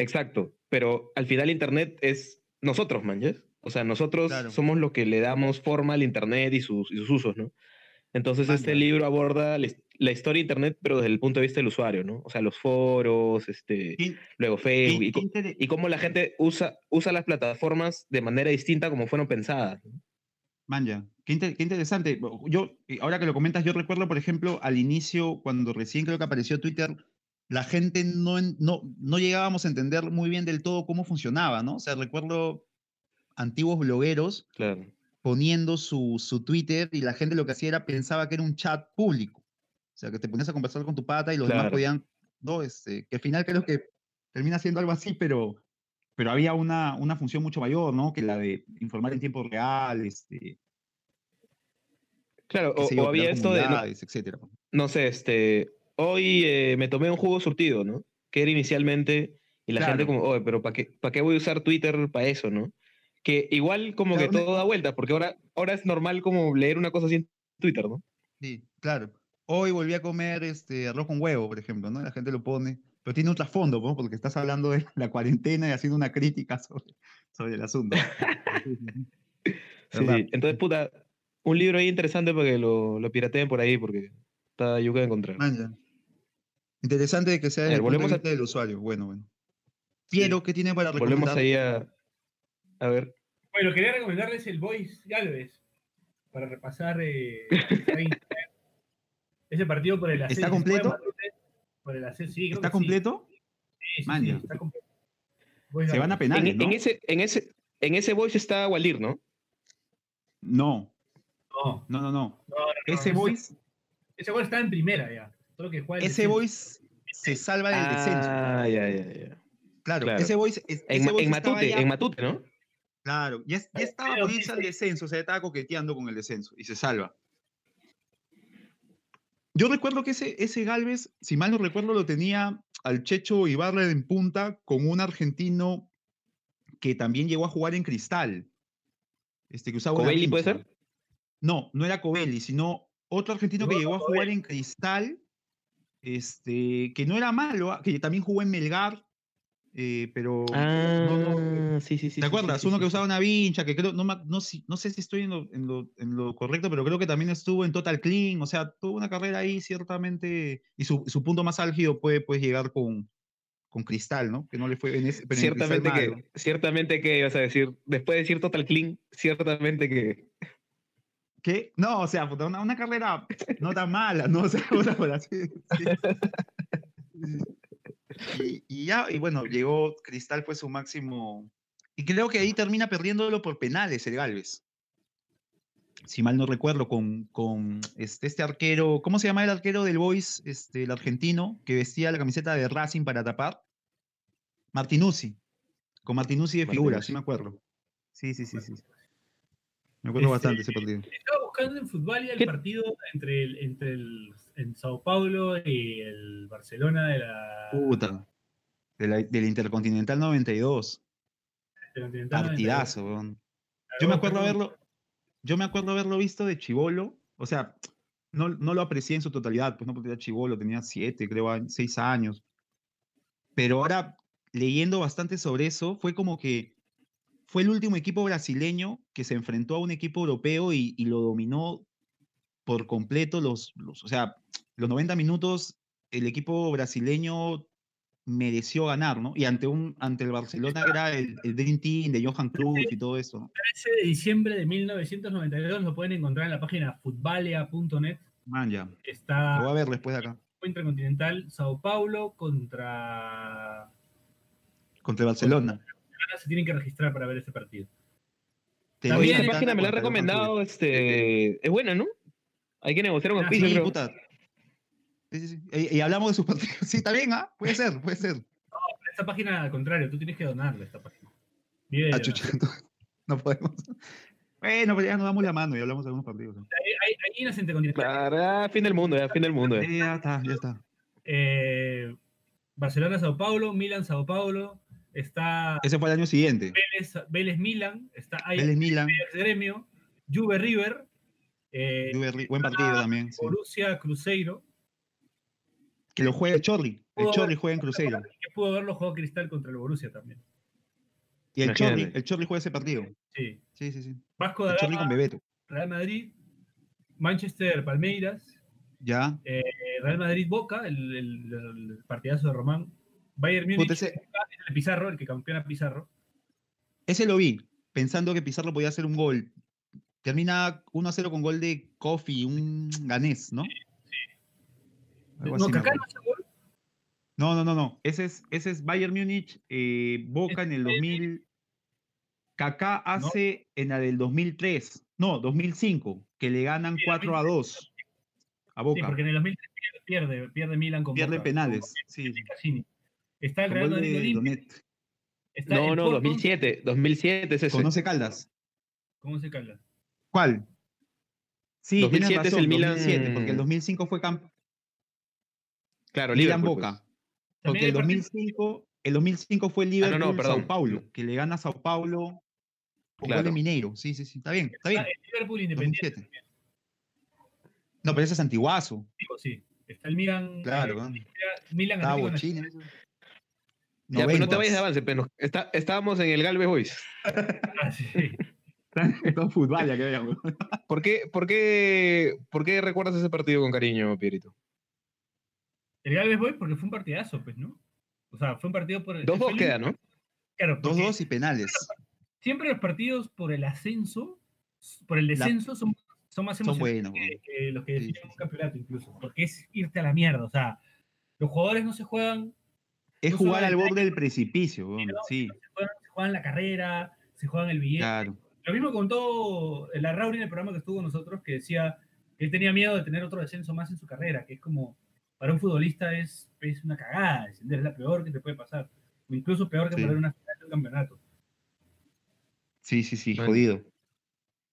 [0.01, 3.21] Exacto, pero al final Internet es nosotros, man.
[3.61, 4.51] O sea, nosotros Claro.
[4.51, 7.51] somos los que le damos forma al Internet y sus, y sus usos, ¿no?
[8.13, 11.39] Entonces Man, este libro aborda la, his- la historia de Internet, pero desde el punto
[11.39, 12.21] de vista del usuario, ¿no?
[12.25, 16.77] O sea, los foros, este, Qué- luego Facebook, y, intere- y cómo la gente usa,
[16.89, 19.79] usa las plataformas de manera distinta como fueron pensadas.
[19.85, 19.91] ¿no?
[20.67, 22.19] Manja, qué, qué interesante.
[22.47, 26.17] Yo, eh, ahora que lo comentas, yo recuerdo, por ejemplo, al inicio, cuando recién creo
[26.17, 26.95] que apareció Twitter,
[27.51, 31.75] la gente no, no, no llegábamos a entender muy bien del todo cómo funcionaba, ¿no?
[31.75, 32.65] O sea, recuerdo
[33.35, 34.85] antiguos blogueros Claro.
[35.21, 38.55] poniendo su, su Twitter y la gente lo que hacía era pensaba que era un
[38.55, 39.41] chat público.
[39.41, 42.05] O sea, que te ponías a conversar con tu pata y los demás podían,
[42.39, 43.83] no, este, que al final creo que
[44.31, 45.61] termina siendo algo así, pero,
[46.15, 48.13] pero había una, una función mucho mayor, ¿no?
[48.13, 50.57] Que la de informar en tiempo real, este,
[52.47, 54.39] Claro, o, había esto de, no, comunidades, etcétera.
[54.71, 55.73] no sé, este,
[56.09, 58.03] hoy eh, me tomé un jugo surtido, ¿no?
[58.31, 59.35] Que era inicialmente,
[59.65, 60.19] y la gente Claro.
[60.19, 62.71] como, oye, pero ¿para qué, ¿para qué voy a usar Twitter para eso, no?
[63.23, 66.77] Que igual como Claro, que todo da vuelta, porque ahora, ahora es normal como leer
[66.77, 68.01] una cosa así en Twitter, ¿no?
[68.39, 69.11] Sí, claro.
[69.45, 72.01] Hoy volví a comer este arroz con huevo, por ejemplo, ¿no?
[72.01, 73.95] La gente lo pone, pero tiene un trasfondo, ¿no?
[73.95, 76.95] Porque estás hablando de la cuarentena y haciendo una crítica sobre,
[77.31, 77.97] sobre el asunto.
[79.91, 80.27] Sí, sí.
[80.31, 80.89] Entonces, puta,
[81.43, 84.11] un libro ahí interesante para que lo, lo pirateen por ahí, porque
[84.51, 85.37] está yuca de encontrar.
[85.37, 85.77] Manja.
[86.81, 88.79] Interesante que sea desde el punto de volvemos a- vista del usuario.
[88.79, 89.23] Bueno, bueno.
[90.09, 91.37] Piero, ¿qué tiene para Volvemos recomendar?
[91.37, 91.87] ahí a,
[92.79, 93.15] a ver.
[93.53, 95.51] Bueno, quería recomendarles el Boys Galvez
[96.31, 97.47] para repasar eh,
[99.49, 100.39] ese partido por el ascenso.
[100.41, 100.89] ¿Está completo?
[100.89, 101.33] Matute,
[101.83, 102.71] Por el ascenso, sí, creo ¿Está que sí.
[102.79, 103.27] completo?
[103.29, 104.85] Sí, sí, sí, está completo.
[105.71, 106.63] Boys Se van a penales, en, ¿no?
[106.65, 109.19] en ese, en, ese, en ese voice está Waldir, ¿no?
[110.41, 110.91] No,
[111.63, 112.11] No, no, no, no.
[112.11, 113.55] no, no, no, Ese voice,
[114.17, 115.31] Ese gol está en primera ya.
[115.57, 116.79] Solo que juega el ese voice
[117.11, 118.29] se salva del descenso.
[118.31, 119.41] Ah, ya, ya, ya.
[119.83, 120.19] Claro, claro.
[120.23, 122.41] ese voice, es- En, ese en Matute, ya- en Matute, ¿no?
[123.03, 126.53] Claro, ya, ya estaba por irse al descenso, o sea, estaba coqueteando con el descenso
[126.57, 127.15] y se salva.
[129.53, 133.89] Yo recuerdo que ese, ese Galvez, si mal no recuerdo, lo tenía al Checho Ibarra
[133.89, 135.91] en punta con un argentino
[136.79, 138.47] que también llegó a jugar en Cristal.
[139.49, 140.67] Este, que usaba ¿Covelli puede ser?
[141.41, 145.19] No, no era Covelli, sino otro argentino que llegó a jugar en Cristal,
[146.01, 149.05] este, que no era malo, ah, que también jugó en Melgar,
[149.73, 152.19] eh, pero Ah, no, no, sí, sí, sí.
[152.19, 152.61] ¿Te acuerdas?
[152.61, 152.87] sí, Uno sí, que sí.
[152.89, 154.41] usaba una vincha, que creo, no, no, no
[154.77, 157.63] sé si estoy en lo, en, lo, en lo correcto, pero creo que también estuvo
[157.63, 161.59] en Total Clean, o sea, tuvo una carrera ahí ciertamente, y su, su punto más
[161.59, 163.09] álgido puede, puede llegar con,
[163.69, 164.47] con Cristal, ¿no?
[164.51, 166.15] Que no le fue en ese, pero en Ciertamente malo.
[166.17, 170.30] que, ciertamente que ibas a decir, después de decir Total Clean, ciertamente que.
[171.41, 171.73] ¿Qué?
[171.75, 173.25] No, o sea, una, una carrera
[173.59, 174.43] no tan mala, ¿no?
[174.45, 175.61] O sea, una decirlo.
[178.43, 181.49] Y, y ya, y bueno, llegó, Cristal fue su máximo,
[181.95, 184.63] y creo que ahí termina perdiéndolo por penales el Galvez.
[186.05, 189.97] si mal no recuerdo, con, con este, este arquero, ¿cómo se llama el arquero del
[189.97, 193.63] Boys, este, el argentino, que vestía la camiseta de Racing para tapar?
[194.71, 195.37] Martinuzzi,
[196.03, 197.59] con Martinuzzi de figura, sí me acuerdo.
[198.13, 198.73] Sí, sí, sí, sí.
[200.03, 200.99] Me acuerdo Este, bastante ese partido.
[200.99, 202.45] Estaba buscando en fútbol el ¿Qué?
[202.45, 202.83] partido
[203.13, 208.27] entre el, entre el en Sao Paulo y el Barcelona de la Puta.
[208.97, 211.03] de la- del Intercontinental 92.
[211.93, 213.15] del Continental Partidazo, weón.
[213.27, 213.99] 92.
[214.01, 214.77] Yo me acuerdo haberlo,
[215.43, 217.75] yo me acuerdo haberlo visto de chivolo, o sea,
[218.31, 221.47] no, no lo aprecié en su totalidad, pues no porque era chivolo, tenía siete, creo,
[221.67, 222.43] seis años.
[223.55, 224.17] Pero ahora,
[224.53, 226.75] leyendo bastante sobre eso, fue como que
[227.51, 231.19] fue el último equipo brasileño que se enfrentó a un equipo europeo y, y lo
[231.19, 231.85] dominó
[232.63, 234.37] por completo los, los, o sea,
[234.77, 235.77] los 90 minutos,
[236.11, 237.67] el equipo brasileño
[238.25, 239.33] mereció ganar, ¿no?
[239.35, 242.95] Y ante un, ante el Barcelona era el, el Dream Team de Johan Cruyff y
[242.95, 243.51] todo eso, ¿no?
[243.73, 248.19] 13 de diciembre de 1992 lo pueden encontrar en la página futbalia.net.
[248.45, 248.85] Man, ya.
[248.85, 250.37] Lo Está voy a ver después de acá.
[250.63, 253.91] Intercontinental Sao Paulo contra
[255.01, 255.81] Contra el Barcelona.
[256.37, 257.87] Se tienen que registrar para ver ese partido.
[258.99, 262.05] Te También el- página me la ha recomendado, este, es buena, ¿no?
[262.81, 263.83] Hay que negociar un Ah, auspicio, Sí, creo.
[263.83, 264.11] puta.
[265.31, 265.61] Sí, sí, sí.
[265.71, 266.75] Y, y hablamos de sus partidos.
[266.89, 267.49] Sí, está bien, ¿ah?
[267.57, 268.35] Puede ser, puede ser.
[269.11, 271.29] Esta página, al contrario, tú tienes que donarle a esta página.
[271.89, 272.19] De Ah,
[273.27, 273.71] no podemos.
[274.59, 276.55] Bueno, pero ya nos damos la mano y hablamos de algunos partidos.
[276.55, 276.61] ¿no?
[276.61, 277.93] Ahí, ahí, ahí.
[277.93, 279.75] Claro, ya, fin del mundo, ya, fin del mundo.
[279.81, 279.87] ya.
[279.87, 280.81] Sí, ya está, ya está.
[281.25, 282.15] Eh,
[282.75, 284.79] Barcelona, Sao Paulo, Milan, Sao Paulo.
[285.13, 286.71] Está Ese fue el año siguiente.
[286.71, 288.09] Vélez, Vélez Milan.
[288.13, 289.87] Está Ajax Vélez Milan, Gremio.
[290.33, 291.05] Juve River.
[291.73, 293.31] eh, Juve buen partido también.
[293.31, 293.39] sí.
[293.41, 294.63] Borussia Cruzeiro.
[296.13, 297.03] Que lo juega el Chorri.
[297.15, 298.21] El Chorri juega en Cruzeiro.
[298.21, 300.41] Que pudo haberlo jugado Cristal contra el Borussia también.
[301.53, 301.73] Y el.
[301.73, 303.05] Chorri, el Chorri juega ese partido.
[303.33, 303.61] Sí.
[303.73, 304.15] Sí, sí, sí.
[304.37, 305.41] Vasco da El Chorri con Gama, Bebeto.
[305.67, 306.31] Real Madrid.
[307.17, 308.45] Manchester, Palmeiras.
[308.99, 309.37] Ya.
[309.45, 309.61] eh,
[310.03, 311.53] Real Madrid Boca, el, el-
[311.91, 312.91] el partidazo de Román.
[313.35, 316.09] Bayern Múnich, es el Pizarro, el que campeona Pizarro.
[317.07, 317.59] Ese lo vi,
[317.93, 319.51] pensando que Pizarro podía hacer un gol.
[320.21, 323.63] Termina 1-0 con gol de Kofi, un ganés, ¿no?
[325.39, 326.45] Algo No, así me Kaká no hace gol.
[327.37, 327.99] No, no, no, no.
[328.03, 331.43] Ese es, ese es Bayern Múnich, eh, Boca en el 2000.
[332.55, 335.07] Kaká hace en la del 2003.
[335.17, 337.93] No, 2005, que le ganan Sí, 4 a 2
[338.75, 339.07] a Sí, Boca.
[339.07, 339.71] porque en el 2003
[340.05, 341.93] pierde, pierde, Milan con Pierde Boca, penales.
[342.07, 342.85] Sí, Cassini.
[343.41, 344.37] Está el Real Madrid
[345.53, 347.75] está No, no, Porto, 2007, 2007 es ese.
[347.75, 348.49] Conoce Caldas.
[349.19, 349.79] ¿Cómo se cala?
[350.31, 350.65] ¿Cuál?
[351.81, 354.43] Sí, 2007 tienes es razón, el Milan- 2007, porque el 2005 fue camp
[356.11, 357.03] Claro, Milan Liverpool, Boca.
[357.03, 357.11] pues.
[357.63, 360.57] Porque el hay partidos- 2005, el 2005 fue el Ah, no, Liverpool no, perdón.
[360.59, 362.41] Sao Paulo, que le gana a Sao Paulo
[363.15, 363.51] con gol de Claro.
[363.51, 363.95] Mineiro.
[363.95, 364.39] Sí, sí, sí.
[364.39, 365.01] Está bien, está bien.
[365.01, 366.09] está el Liverpool Independiente.
[366.09, 366.41] 2007.
[368.03, 369.05] No, pero ese es antiguazo.
[369.19, 369.63] digo, sí.
[369.87, 370.63] Está el Milan.
[370.63, 371.25] Claro, eh.
[371.71, 372.55] Milan bochín.
[372.61, 372.67] Nacional.
[372.69, 372.79] eso.
[374.17, 374.57] Ya, pero no te 90s.
[374.57, 376.97] vayas de avance, pero está, estábamos en el Galvez Boys.
[377.81, 378.05] Ah, sí.
[379.35, 380.37] Todo fútbol, ya que veamos.
[380.87, 384.53] ¿Por qué, por, qué, ¿Por qué recuerdas ese partido con cariño, Pierito?
[386.03, 387.79] El Galvez Boy porque fue un partidazo, pues, ¿no?
[388.31, 389.25] O sea, fue un partido por el.
[389.25, 389.95] 2-2 fue el queda, ¿no?
[390.57, 391.71] Claro, porque 2-2 y penales.
[392.39, 394.39] siempre los partidos por el ascenso,
[395.07, 395.95] por el descenso, son,
[396.27, 397.13] son más Son emocionantes buenos.
[397.13, 399.17] que, que los que Sí, definen un campeonato, incluso.
[399.21, 400.43] Porque es irte a la mierda.
[400.43, 400.79] O sea,
[401.39, 402.53] los jugadores no se juegan
[403.21, 404.97] Es no jugar al el borde del precipicio.
[405.27, 408.01] Sí, se juegan, se juegan la carrera, se juegan el billete.
[408.03, 408.37] claro.
[408.63, 411.97] Lo mismo contó la Rauri en el programa que estuvo con nosotros, que decía
[412.37, 414.95] que él tenía miedo de tener otro descenso más en su carrera, que es como,
[415.39, 418.87] para un futbolista es, es una cagada, descender es la peor que te puede pasar,
[419.29, 420.01] o incluso peor que Sí.
[420.01, 421.19] perder una final de un campeonato.
[422.81, 423.51] Sí, sí, sí, Bueno.
[423.51, 423.81] jodido.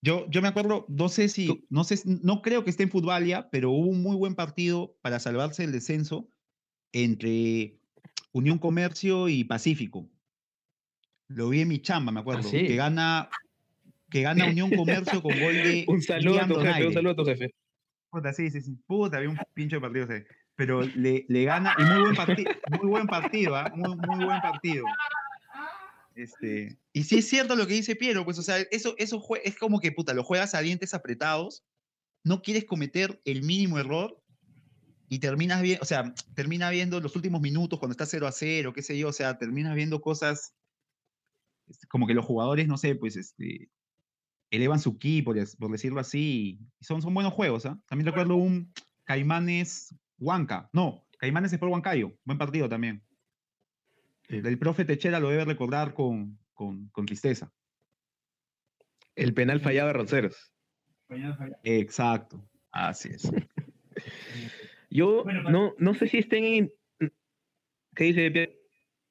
[0.02, 2.90] Yo, yo me acuerdo, no sé si, no sé, si- no creo que esté en
[2.90, 6.28] Futbalia, pero hubo un muy buen partido para salvarse del descenso
[6.92, 7.77] entre
[8.38, 10.08] Unión Comercio y Pacífico.
[11.26, 12.64] Lo vi en mi chamba, me acuerdo, sí?
[12.64, 13.28] que gana,
[14.10, 17.16] que gana Unión Comercio con gol de Un saludo a tu jefe, un saludo a
[17.16, 17.54] tu jefe.
[18.10, 18.78] Puta, sí, sí, sí.
[18.86, 20.26] Puta, había un pinche de partido ese.
[20.54, 23.70] Pero le, le gana, y muy buen partido, muy buen partido, ¿ah?
[23.74, 24.84] Muy, muy buen partido.
[26.14, 29.40] Este, y sí es cierto lo que dice Piero, pues, o sea, eso, eso jue-
[29.44, 31.64] es como que, puta, lo juegas a dientes apretados,
[32.24, 34.20] no quieres cometer el mínimo error
[35.08, 38.72] y terminas bien, o sea, termina viendo los últimos minutos cuando está 0 a 0,
[38.72, 40.54] qué sé yo, o sea, terminas viendo cosas
[41.66, 43.70] este, como que los jugadores, no sé, pues, este,
[44.50, 47.78] elevan su ki, por, por decirlo así, y son, son buenos juegos, ¿ah?
[47.86, 48.72] También recuerdo un
[49.04, 53.02] Caimanes Huanca, no, Caimanes Sport Huancayo, buen partido también.
[54.28, 57.50] El profe Techera lo debe recordar con, con, con tristeza.
[59.16, 60.30] El penal fallado de
[61.34, 61.58] falla.
[61.64, 62.46] Exacto.
[62.70, 63.32] Así es.
[64.90, 66.72] Yo Bueno, para- no, no sé si estén en...
[67.94, 68.58] ¿Qué dice?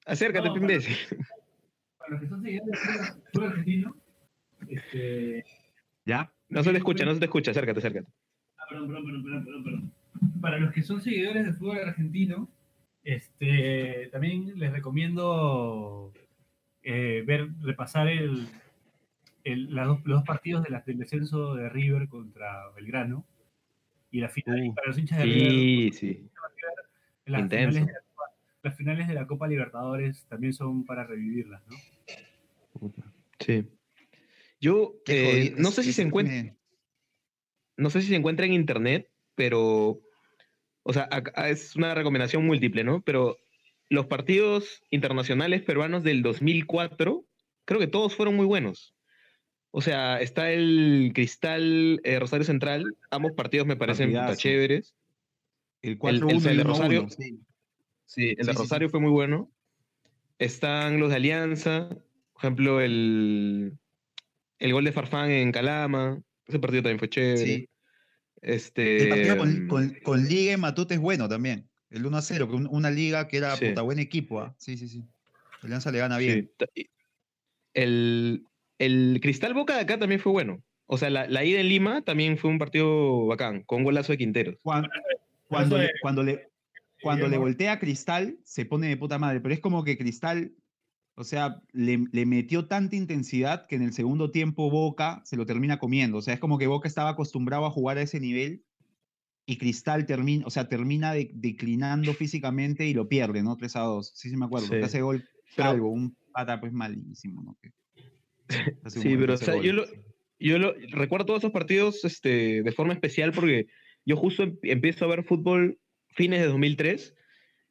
[0.05, 0.59] Acércate, No, pe,
[1.97, 3.95] para- los que son seguidores del fútbol- fútbol argentino,
[4.69, 5.43] este,
[6.05, 6.31] ¿Ya?
[6.49, 8.07] No se te escucha, no se te escucha, acércate, acércate.
[8.57, 9.91] Ah, perdón, perdón, perdón, perdón, perdón, perdón.
[10.41, 12.49] Para los que son seguidores del fútbol argentino,
[13.03, 16.13] este, también les recomiendo
[16.83, 18.47] eh, ver, repasar el,
[19.43, 23.25] el- las dos- los dos partidos de la- del descenso de River contra Belgrano
[24.17, 26.30] y la final, Uh, para los hinchas de River, Sí, sí.
[27.25, 27.80] las intenso.
[27.80, 28.32] finales, de la Copa-
[28.63, 32.91] las finales de la Copa Libertadores también son para revivirlas, ¿no?
[33.39, 33.67] Sí.
[34.60, 36.56] Yo eh, no sé si se encuentra,
[37.77, 40.01] no sé si se encuentra en internet, pero,
[40.82, 43.01] o sea, acá es una recomendación múltiple, ¿no?
[43.03, 43.38] Pero
[43.89, 47.23] los partidos internacionales peruanos del 2004,
[47.65, 48.95] creo que todos fueron muy buenos.
[49.71, 54.95] O sea, está el Cristal eh, Rosario Central, ambos partidos me parecen chéveres.
[55.82, 57.39] El el 4-1 de el Rosario- 1-1, sí.
[58.06, 58.91] Sí, el Sí, de Rosario sí.
[58.91, 59.51] fue muy bueno.
[60.39, 63.77] Están los de Alianza, por ejemplo, el,
[64.60, 67.38] el gol de Farfán en Calama, ese partido también fue chévere.
[67.45, 67.69] Sí.
[68.41, 71.69] Este, El partido con, mm, con, con Liga y Matute es bueno también.
[71.89, 74.39] El 1-0, con una liga que era puta buen equipo.
[74.41, 74.56] ¿ah?
[74.58, 75.03] Sí, sí, sí.
[75.62, 76.51] Alianza le gana bien.
[77.73, 78.45] el,
[78.79, 80.61] el Cristal Boca de acá también fue bueno.
[80.85, 84.13] O sea, la, la ida en Lima también fue un partido bacán, con un golazo
[84.13, 84.55] de Quinteros.
[84.61, 84.87] Cuando,
[85.47, 86.49] cuando, le, cuando, le,
[87.01, 87.45] cuando le Guillermo.
[87.45, 89.41] voltea a Cristal, se pone de puta madre.
[89.41, 90.53] Pero es como que Cristal,
[91.15, 95.45] o sea, le, le metió tanta intensidad que en el segundo tiempo Boca se lo
[95.45, 96.19] termina comiendo.
[96.19, 98.63] O sea, es como que Boca estaba acostumbrado a jugar a ese nivel
[99.45, 103.57] y Cristal termina, o sea, termina de- declinando físicamente y lo pierde, ¿no?
[103.57, 104.11] 3 a 2.
[104.15, 104.67] Sí, sí me acuerdo.
[104.67, 104.75] Sí.
[104.75, 107.57] hace gol Pero- un pata pues malísimo, ¿no?
[108.88, 109.86] Sí, pero o hace sea, yo, lo,
[110.39, 113.67] yo lo, recuerdo todos esos partidos este, de forma especial porque
[114.05, 115.79] yo justo em- empiezo a ver fútbol
[116.10, 117.13] fines de 2003.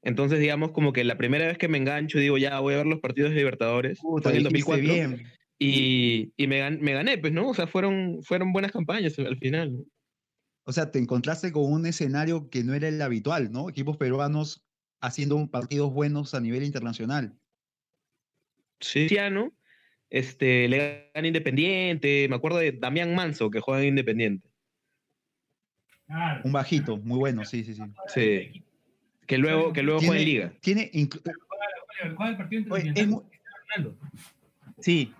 [0.03, 2.87] Entonces, digamos, como que la primera vez que me engancho, digo, ya voy a ver
[2.87, 4.01] los partidos de Libertadores.
[4.25, 4.95] En el dijiste 2004.
[4.95, 5.33] bien.
[5.59, 7.49] Y, y me, gan- me gané, pues, ¿no?
[7.49, 9.73] O sea, fueron, fueron buenas campañas al final.
[9.73, 9.85] ¿no?
[10.65, 13.71] O sea, te encontraste con un escenario que no era el habitual, ¿no?
[13.71, 14.67] Equipos peruanos
[15.01, 17.39] haciendo partidos buenos a nivel internacional.
[18.81, 19.53] Sí, ¿no?
[20.11, 22.27] Este, le gana Independiente.
[22.29, 24.49] Me acuerdo de Damián Manso, que juega en Independiente.
[26.07, 26.41] Claro.
[26.45, 27.83] Un bajito, muy bueno, sí, sí, sí.
[28.15, 28.63] Sí.
[29.27, 30.53] Que luego, que luego juega en Liga.
[30.61, 31.21] Tiene, inclu-
[32.15, 33.09] ¿Cuál es el partido Oye, es intercontinental?
[33.09, 33.23] mu-
[33.77, 33.99] Ronaldo.
[34.79, 35.13] sí.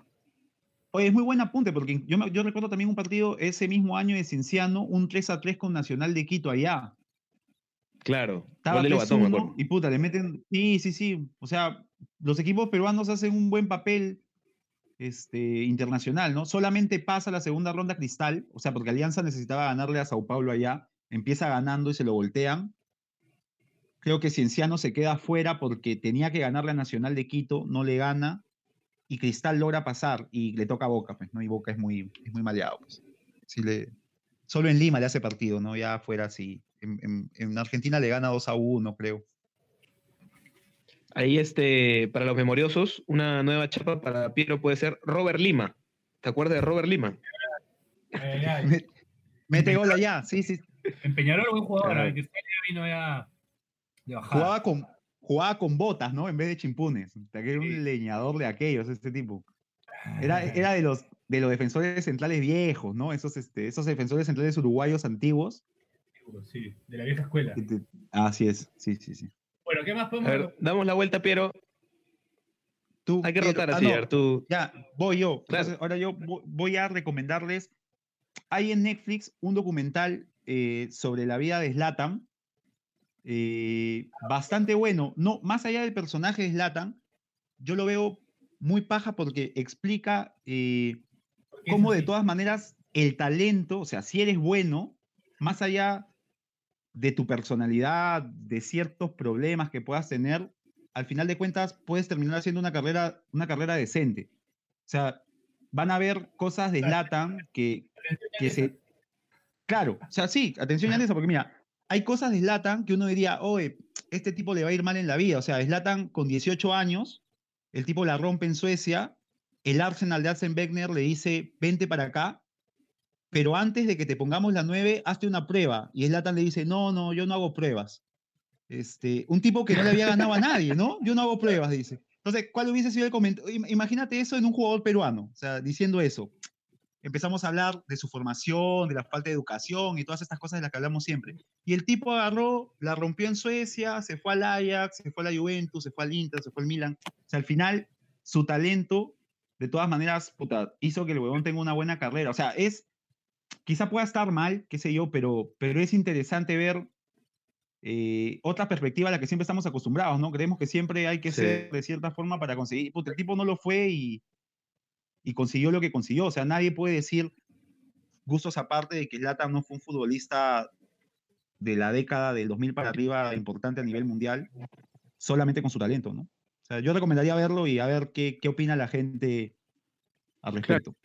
[0.91, 3.97] Oye, es muy buen apunte, porque yo, me- yo recuerdo también un partido ese mismo
[3.97, 6.95] año de Cienciano, un 3 a 3 con Nacional de Quito allá.
[7.99, 8.47] Claro.
[8.55, 9.55] Estaba de Lobatón, me 3-1 acuerdo.
[9.57, 10.45] y puta, le meten.
[10.49, 11.27] Sí, sí, sí.
[11.39, 11.85] O sea,
[12.21, 14.21] los equipos peruanos hacen un buen papel
[14.97, 16.45] este, internacional, ¿no?
[16.45, 20.51] Solamente pasa la segunda ronda Cristal, o sea, porque Alianza necesitaba ganarle a Sao Paulo
[20.51, 22.75] allá, empieza ganando y se lo voltean.
[23.99, 27.83] Creo que Cienciano se queda fuera porque tenía que ganarle a Nacional de Quito, no
[27.83, 28.45] le gana,
[29.07, 31.41] y Cristal logra pasar y le toca a Boca, pues, ¿no?
[31.41, 33.03] Y Boca es muy, es muy maleado, pues.
[33.57, 33.93] Le,
[34.45, 35.75] solo en Lima le hace partido, ¿no?
[35.75, 36.63] Ya fuera así.
[36.81, 39.25] En, en- en Argentina le gana 2 a 1, creo.
[41.17, 45.75] Ahí, este, para los memoriosos, una nueva chapa para Piero puede ser Robert Lima.
[46.21, 47.17] ¿Te acuerdas de Robert Lima?
[48.11, 48.63] Eh, ya,
[49.47, 50.61] Mete gol allá, sí, sí.
[51.01, 51.93] En Peñarol, buen jugador.
[51.93, 52.13] Claro.
[52.13, 53.27] Que este vino ya
[54.05, 54.35] de bajada.
[54.35, 54.85] Jugaba con,
[55.19, 56.29] jugaba con botas, ¿no?
[56.29, 57.11] En vez de chimpunes.
[57.33, 59.43] Era un leñador de aquellos, este tipo.
[60.21, 63.11] Era, era de, los, de los defensores centrales viejos, ¿no?
[63.11, 65.65] Esos, este, esos defensores centrales uruguayos antiguos.
[66.45, 67.55] Sí, de la vieja escuela.
[68.11, 69.31] Así es, sí, sí, sí.
[69.77, 71.51] Bueno, ¿qué más A podemos ver, damos la vuelta, Piero.
[73.03, 74.45] Tú, Hay que Piero- rotar ah, así, no, a tú.
[74.49, 75.43] Ya, voy yo.
[75.47, 75.77] Claro.
[75.79, 77.71] Ahora yo vo- voy a recomendarles.
[78.49, 82.27] Hay en Netflix un documental eh, sobre la vida de Slatan.
[83.29, 85.13] eh, bastante bueno.
[85.17, 87.01] No, más allá del personaje de Slatan,
[87.57, 88.19] yo lo veo
[88.59, 91.03] muy paja porque explica eh,
[91.69, 94.97] cómo de todas maneras el talento, o sea, si eres bueno,
[95.39, 96.07] más allá
[96.99, 100.51] de tu personalidad, de ciertos problemas que puedas tener,
[100.95, 104.31] al final de cuentas puedes terminar haciendo una carrera, una carrera decente.
[104.31, 105.21] O sea,
[105.71, 106.81] van a ver cosas de
[107.53, 107.85] que,
[108.39, 108.79] que se...
[109.67, 111.53] Claro, o sea, sí, atención a eso, porque mira,
[111.87, 113.77] hay cosas de Zlatan que uno diría, oye,
[114.09, 115.37] este tipo le va a ir mal en la vida.
[115.37, 117.23] O sea, Zlatan con 18 años,
[117.73, 119.15] el tipo la rompe en Suecia,
[119.63, 122.41] el Arsenal de Arsene Wenger le dice, vente para acá,
[123.29, 125.89] pero antes de que te pongamos la 9, hazte una prueba.
[125.93, 128.03] Y Zlatan le dice, no, no, yo no hago pruebas.
[128.69, 130.97] Este, un tipo que no le había ganado a nadie, ¿no?
[131.01, 132.01] Yo no hago pruebas, dice.
[132.17, 133.49] Entonces, ¿cuál hubiese sido el comentario?
[133.69, 136.29] Imagínate eso en un jugador peruano, o sea, diciendo eso.
[137.01, 140.57] empezamos a hablar de su formación, de la falta de educación y todas estas cosas
[140.57, 141.37] de las que hablamos siempre.
[141.63, 145.31] Y el tipo agarró, la rompió en Suecia, se fue al Ajax, se fue a
[145.31, 146.97] la Juventus, se fue al Inter, se fue al Milan.
[147.05, 147.87] O sea, al final,
[148.23, 149.15] su talento,
[149.59, 152.29] de todas maneras, puta, hizo que el huevón tenga una buena carrera.
[152.29, 152.86] O sea, es,
[153.63, 156.87] quizá pueda estar mal, qué sé yo, pero, pero es interesante ver
[157.81, 160.31] eh, otra perspectiva a la que siempre estamos acostumbrados, ¿no?
[160.31, 161.41] Creemos que siempre hay que Sí.
[161.41, 162.91] ser de cierta forma para conseguir.
[162.91, 164.23] Puta, el tipo no lo fue y,
[165.23, 166.25] y consiguió lo que consiguió.
[166.25, 167.33] O sea, nadie puede decir,
[168.25, 170.69] gustos aparte, de que Zlatan no fue un futbolista
[171.59, 174.49] de la década del 2000 para arriba importante a nivel mundial,
[175.17, 176.21] solamente con su talento, ¿no?
[176.23, 179.55] O sea, yo recomendaría verlo y a ver qué, qué opina la gente
[180.41, 180.95] al respecto.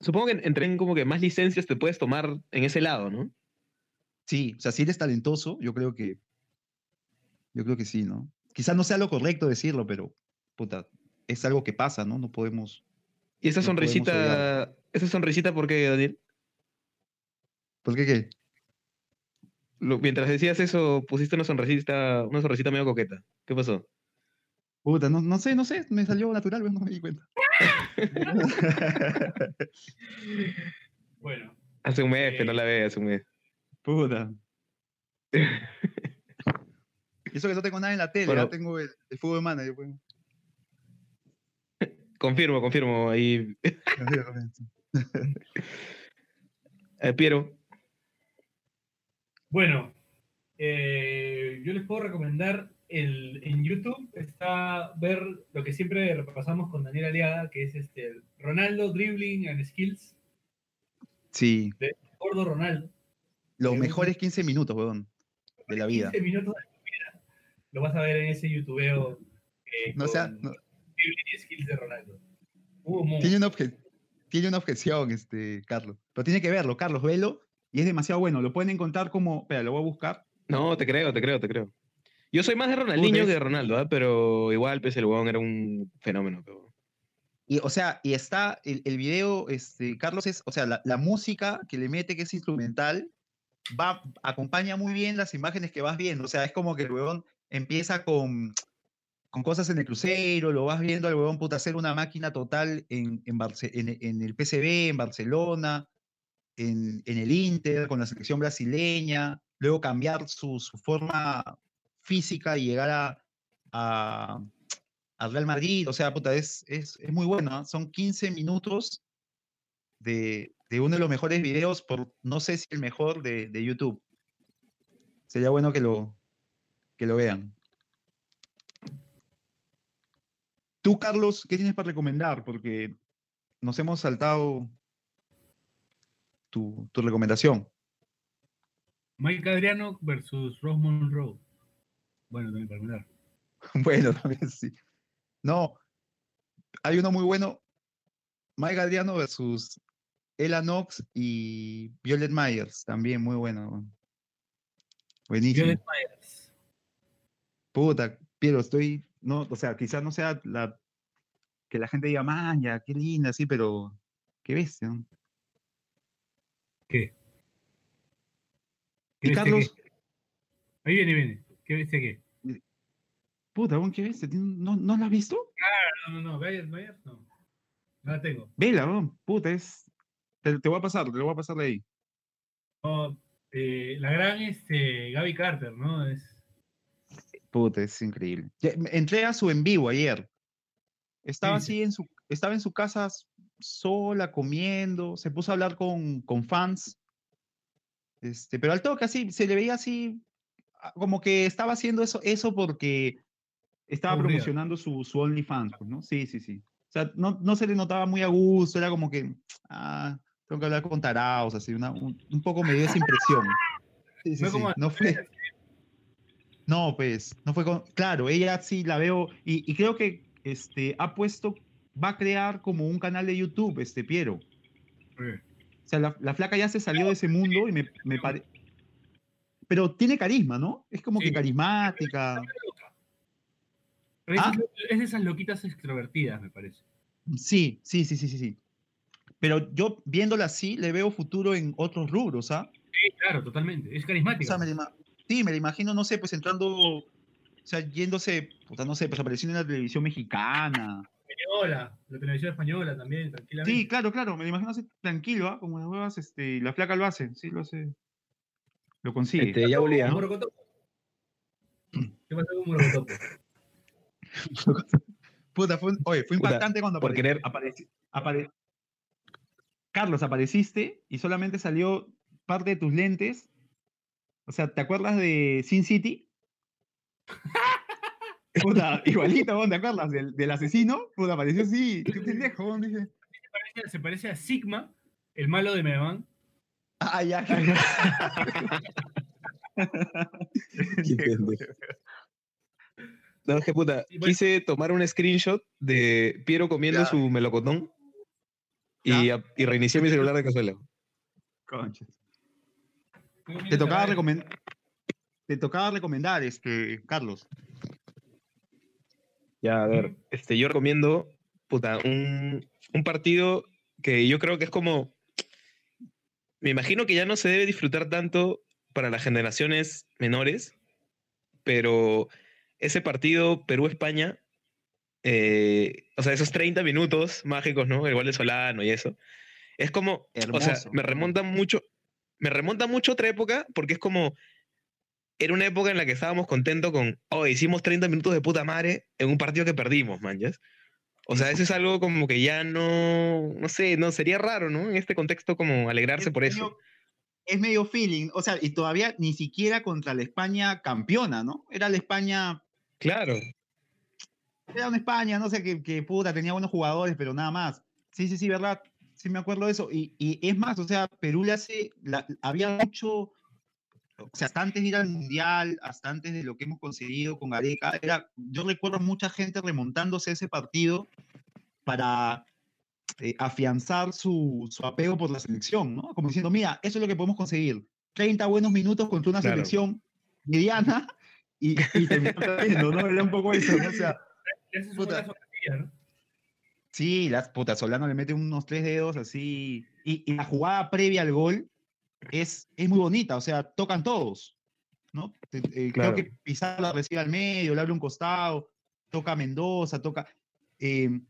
[0.00, 3.30] Supongo que entre como que más licencias te puedes tomar en ese lado, ¿no?
[4.26, 6.18] Sí, o sea, si eres talentoso, yo creo que.
[7.54, 8.30] Yo creo que sí, ¿no?
[8.54, 10.14] Quizás no sea lo correcto decirlo, pero
[10.54, 10.86] puta,
[11.26, 12.18] es algo que pasa, ¿no?
[12.18, 12.84] No podemos.
[13.40, 16.18] Y esa No sonrisita, esa sonrisita, ¿por qué, Daniel?
[17.82, 18.30] ¿Por qué qué?
[19.80, 23.22] Lo- mientras decías eso, pusiste una sonrisita, una sonrisita medio coqueta.
[23.46, 23.86] ¿Qué pasó?
[24.82, 27.22] Puta, no, no sé, no sé, me salió natural, no me di cuenta.
[31.20, 33.22] Bueno, Hace un mes que no la ve, hace un mes.
[33.82, 34.30] Puta.
[37.30, 38.44] Y Eso que no tengo nada en la tele, Bueno.
[38.44, 39.74] ya tengo el, el fútbol manager.
[39.74, 39.90] pues.
[42.18, 43.10] Confirmo, confirmo.
[43.10, 43.54] Ahí,
[47.00, 47.54] eh, Piero.
[49.50, 49.94] bueno
[50.56, 55.22] eh, yo les puedo recomendar el, en YouTube está ver
[55.52, 60.14] lo que siempre repasamos con Daniel Aliaga, que es este Ronaldo Dribbling and Skills,
[61.30, 61.70] Sí,
[62.18, 62.90] gordo Ronaldo.
[63.58, 65.06] los mejores 15 minutos, weón,
[65.68, 66.10] de la vida.
[66.10, 67.22] 15 minutos de tu vida.
[67.72, 69.18] Lo vas a ver en ese youtubeo.
[69.66, 72.20] eh, No sea, con no- Dribbling y Skills de Ronaldo.
[72.82, 73.76] Hubo mu- tiene, una obje-
[74.30, 75.96] tiene una objeción, este, Carlos.
[76.14, 77.42] Pero tiene que verlo, Carlos, velo.
[77.70, 78.40] Y es demasiado bueno.
[78.40, 79.42] Lo pueden encontrar como.
[79.42, 80.26] Espera, lo voy a buscar.
[80.48, 81.70] No, te creo, te creo, te creo.
[82.32, 83.88] Yo soy más de Ronaldinho que de Ronaldo, ¿ah?
[83.88, 86.42] pero igual, pues el huevón era un fenómeno.
[86.44, 86.72] pero-
[87.46, 90.96] Y, o sea, y está el, el video, este, Carlos es, o sea, la, la
[90.98, 93.10] música que le mete, que es instrumental,
[93.80, 96.24] va, acompaña muy bien las imágenes que vas viendo.
[96.24, 98.52] O sea, es como que el huevón empieza con,
[99.30, 102.84] con cosas en el crucero, lo vas viendo al huevón puta hacer una máquina total
[102.90, 105.88] en, en, Barce- en, en el PCB, en Barcelona,
[106.58, 111.42] en, en el Inter, con la selección brasileña, luego cambiar su, su forma
[112.08, 113.24] física y llegar a,
[113.70, 114.42] a,
[115.18, 117.64] al Real Madrid, o sea, puta, es, es, es muy bueno, ¿ah?
[117.64, 119.04] son 15 minutos
[119.98, 123.62] de, de uno de los mejores videos, por no sé si el mejor de, de
[123.62, 124.02] YouTube.
[125.26, 126.16] Sería bueno que lo,
[126.96, 127.54] que lo vean.
[130.80, 132.42] Tú, Carlos, ¿qué tienes para recomendar?
[132.42, 132.96] Porque
[133.60, 134.66] nos hemos saltado
[136.48, 137.68] tu, tu recomendación.
[139.18, 141.38] Mike Adriano versus Rose Monroe.
[142.30, 143.06] Bueno, también para mirar.
[143.84, 144.72] Bueno, también sí.
[145.42, 145.74] No,
[146.82, 147.60] hay uno muy bueno.
[148.56, 149.80] Mike Adriano versus
[150.36, 153.88] Ella Knox y Violet Myers, también muy bueno.
[155.28, 155.66] Buenísimo.
[155.66, 156.52] Violet Myers.
[157.72, 160.78] Puta, Piero, estoy, no, o sea, quizás no sea la
[161.68, 163.96] que la gente diga, maña, qué linda, sí, pero
[164.42, 164.88] qué bestia.
[164.88, 165.04] ¿no?".
[166.88, 167.14] ¿Qué?
[169.20, 169.92] Y ¿Qué bestia Carlos, qué?
[170.84, 171.47] Ahí viene, viene.
[171.68, 172.22] ¿Qué bestia qué?
[173.52, 175.36] puta, qué bestia, ¿no, ¿no la has visto?
[176.06, 176.38] No, no, no.
[176.38, 177.28] Violet Myers no.
[178.02, 178.50] No la tengo.
[178.56, 179.90] Vela, weón, puta, es,
[180.40, 181.84] te, te voy a pasar, te lo voy a pasar de ahí.
[182.82, 183.20] No,
[183.52, 186.08] eh, la gran este, Gaby Carter, ¿no?
[186.08, 186.22] Es,
[187.50, 188.48] Puta, es increíble.
[188.60, 190.26] Ya, Entré a su en vivo ayer.
[191.24, 191.72] Estaba Sí, sí.
[191.72, 193.08] así en su, estaba en su casa
[193.58, 196.98] sola, comiendo, se puso a hablar con, con fans.
[198.22, 200.22] Este, pero al toque así, se le veía así,
[200.94, 203.18] como que estaba haciendo eso, eso porque
[203.86, 206.02] estaba promocionando su, su OnlyFans, pues, ¿no?
[206.02, 206.62] Sí, sí, sí.
[206.88, 209.34] O sea, no, no se le notaba muy a gusto, era como que,
[209.68, 213.46] ah, tengo que hablar con taraos, así, una, un, un poco me dio esa impresión.
[214.24, 215.16] Sí, sí, Fue sí, como No fue.
[216.66, 217.84] No, pues, no fue con...
[217.94, 221.54] Claro, ella sí la veo y, y creo que este, ha puesto,
[222.02, 224.40] va a crear como un canal de YouTube, este Piero.
[225.18, 228.44] O sea, la, la flaca ya se salió de ese mundo y me, me parece...
[229.68, 230.86] Pero tiene carisma, ¿no?
[230.90, 232.40] Es como que carismática.
[234.26, 234.52] es, Ah.
[234.90, 236.82] es de esas loquitas extrovertidas, me parece.
[237.36, 238.56] Sí, sí, sí, sí, sí, sí.
[239.40, 242.70] Pero yo viéndola así, le veo futuro en otros rubros, ¿ah?
[242.92, 243.94] Sí, claro, totalmente.
[243.96, 244.56] Es O carismática.
[244.56, 244.92] sea, me la
[245.28, 247.04] sí, me la imagino, no sé, pues entrando, o
[247.62, 251.02] sea, yéndose, puta, no sé, pues apareciendo en la televisión mexicana.
[251.28, 253.78] española, la televisión española también, tranquilamente.
[253.80, 255.60] Sí, claro, claro, me lo imagino así tranquilo, ¿ah?
[255.60, 257.88] como las huevas, este, la flaca lo hace, sí, lo hace.
[259.02, 259.48] Lo consigue.
[259.48, 260.10] Este, ya volví, ¿ah?
[260.10, 260.54] Morocotopo.
[261.92, 263.12] ¿Qué pasó con Morocotopo?
[265.52, 268.52] Puta, fue, oye, fue Puta, impactante cuando por querer- apareci- apare-
[269.90, 272.08] Carlos, apareciste y solamente salió
[272.46, 273.48] parte de tus lentes.
[274.46, 276.28] O sea, ¿te acuerdas de Sin City?
[278.62, 279.68] Puta, igualito, ¿no?
[279.68, 280.10] ¿te acuerdas?
[280.10, 281.08] Del, del asesino.
[281.16, 282.02] Puta, apareció así.
[282.04, 282.86] Qué pendejo, ¿no?
[282.86, 283.06] dije.
[283.06, 284.92] Se parece, se parece a Sigma,
[285.34, 286.26] el malo de Megaman.
[287.00, 287.44] Ah, ya.
[293.44, 297.06] No, es que puta, quise tomar un screenshot de Piero comiendo Ya.
[297.06, 297.90] su melocotón
[299.02, 300.76] y, a- y reinicié mi celular de casualidad.
[301.66, 302.06] Conchas.
[303.46, 304.46] Muy Te tocaba, recomendar
[305.46, 307.46] te tocaba recomendar, este, Carlos.
[309.62, 311.32] Ya, a ver, este, yo recomiendo,
[311.68, 313.64] puta, un, un partido
[314.02, 315.14] que yo creo que es como,
[316.60, 320.76] me imagino que ya no se debe disfrutar tanto para las generaciones menores,
[321.62, 322.28] pero
[322.78, 324.38] ese partido Perú-España,
[325.22, 328.06] eh, o sea, esos 30 minutos mágicos, ¿no?
[328.06, 329.16] El gol de Solano y eso,
[329.76, 331.02] es como, o sea, Hermoso, me hermoso.
[331.02, 331.82] remonta mucho,
[332.38, 334.34] me remonta mucho a otra época, porque es como,
[335.38, 338.64] era una época en la que estábamos contentos con, oh, hicimos 30 minutos de puta
[338.64, 340.50] madre en un partido que perdimos, man, ¿ya?
[341.30, 344.88] O sea, eso es algo como que ya no, no sé, no, sería raro, ¿no?
[344.88, 346.78] En este contexto como alegrarse Es por eso.
[347.44, 351.64] Es medio feeling, o sea, y todavía ni siquiera contra la España campeona, ¿no?
[351.70, 352.62] Era la España,
[352.98, 353.38] Claro,
[354.74, 357.82] era una España, no sé, que, que puta, tenía buenos jugadores, pero nada más.
[358.10, 358.80] Sí, sí, sí, verdad,
[359.14, 359.88] sí me acuerdo de eso.
[359.90, 363.32] Y, y es más, o sea, Perú le hace, la- había mucho,
[364.18, 367.38] o sea, hasta antes de ir al Mundial, hasta antes de lo que hemos conseguido
[367.38, 371.08] con Gareca, era, yo recuerdo mucha gente remontándose a ese partido
[371.84, 372.44] para
[373.20, 376.14] eh, afianzar su, su apego por la selección, ¿no?
[376.14, 377.86] Como diciendo, mira, eso es lo que podemos conseguir.
[378.14, 379.56] 30 buenos minutos contra una Claro.
[379.56, 380.02] selección
[380.44, 381.06] mediana
[381.60, 383.06] y, y perdiendo, ¿no?
[383.06, 383.88] Era un poco eso, ¿no?
[383.88, 384.18] O sea,
[384.90, 385.26] un Puta.
[386.90, 389.86] sí, las putas, Solano le mete unos tres dedos así.
[390.04, 391.70] Y, y la jugada previa al gol
[392.30, 394.56] es, es muy bonita, o sea, tocan todos,
[395.12, 395.34] ¿no?
[395.50, 396.14] Te- eh, Claro.
[396.14, 398.70] Creo que Pizarro la recibe al medio, le abre un costado,
[399.10, 400.26] toca Mendoza, toca.
[400.78, 401.20] eh,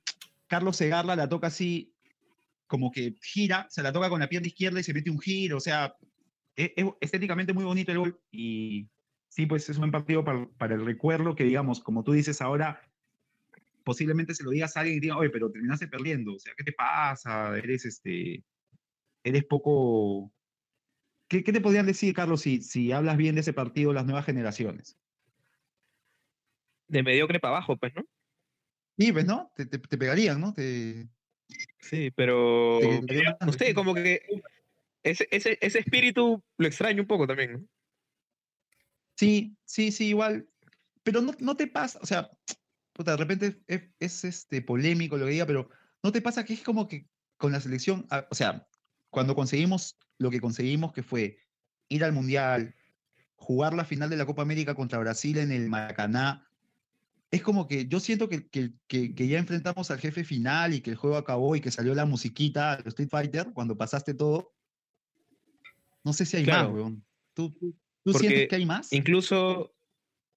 [0.47, 1.95] Carlos Segarra la toca así,
[2.67, 5.57] como que gira, se la toca con la pierna izquierda y se mete un giro,
[5.59, 5.95] o sea,
[6.57, 8.89] es, es estéticamente muy bonito el gol y
[9.29, 12.41] sí, pues es un buen partido para, para el recuerdo que, digamos, como tú dices
[12.43, 12.81] ahora,
[13.85, 16.65] posiblemente se lo digas a alguien y diga, oye, pero terminaste perdiendo, o sea, ¿qué
[16.65, 17.57] te pasa?
[17.57, 18.45] Eres este,
[19.23, 20.33] eres poco...
[21.29, 24.25] ¿Qué, qué te podrían decir, Carlos, si, si hablas bien de ese partido las nuevas
[24.25, 24.99] generaciones?
[26.89, 28.03] de mediocre para abajo, pues, ¿no?
[28.99, 29.53] Sí, pues, ¿no?
[29.55, 30.55] Te, te- te pegarían, ¿no?
[30.55, 31.09] Te,
[31.81, 32.81] Sí, pero
[33.41, 34.21] no sé, como que
[35.03, 37.65] ese, ese, ese espíritu lo extraño un poco también, ¿no?
[39.17, 40.49] Sí, sí, sí, igual.
[41.03, 42.31] Pero no, no te pasa, o sea,
[42.93, 45.71] puta, de repente es, es, este, polémico lo que diga, pero
[46.03, 48.68] no te pasa que es como que con la selección, ah, o sea,
[49.11, 51.39] cuando conseguimos lo que conseguimos, que fue
[51.89, 52.75] ir al Mundial,
[53.37, 56.45] jugar la final de la Copa América contra Brasil en el Maracaná,
[57.31, 60.81] es como que yo siento que, que, que- que ya enfrentamos al jefe final y
[60.81, 64.55] que el juego acabó y que salió la musiquita, el Street Fighter, cuando pasaste todo.
[66.05, 66.69] No sé si hay Claro.
[66.69, 67.05] más, weón.
[67.35, 68.93] ¿Tú, tú, tú sientes que hay más?
[68.93, 69.75] Incluso,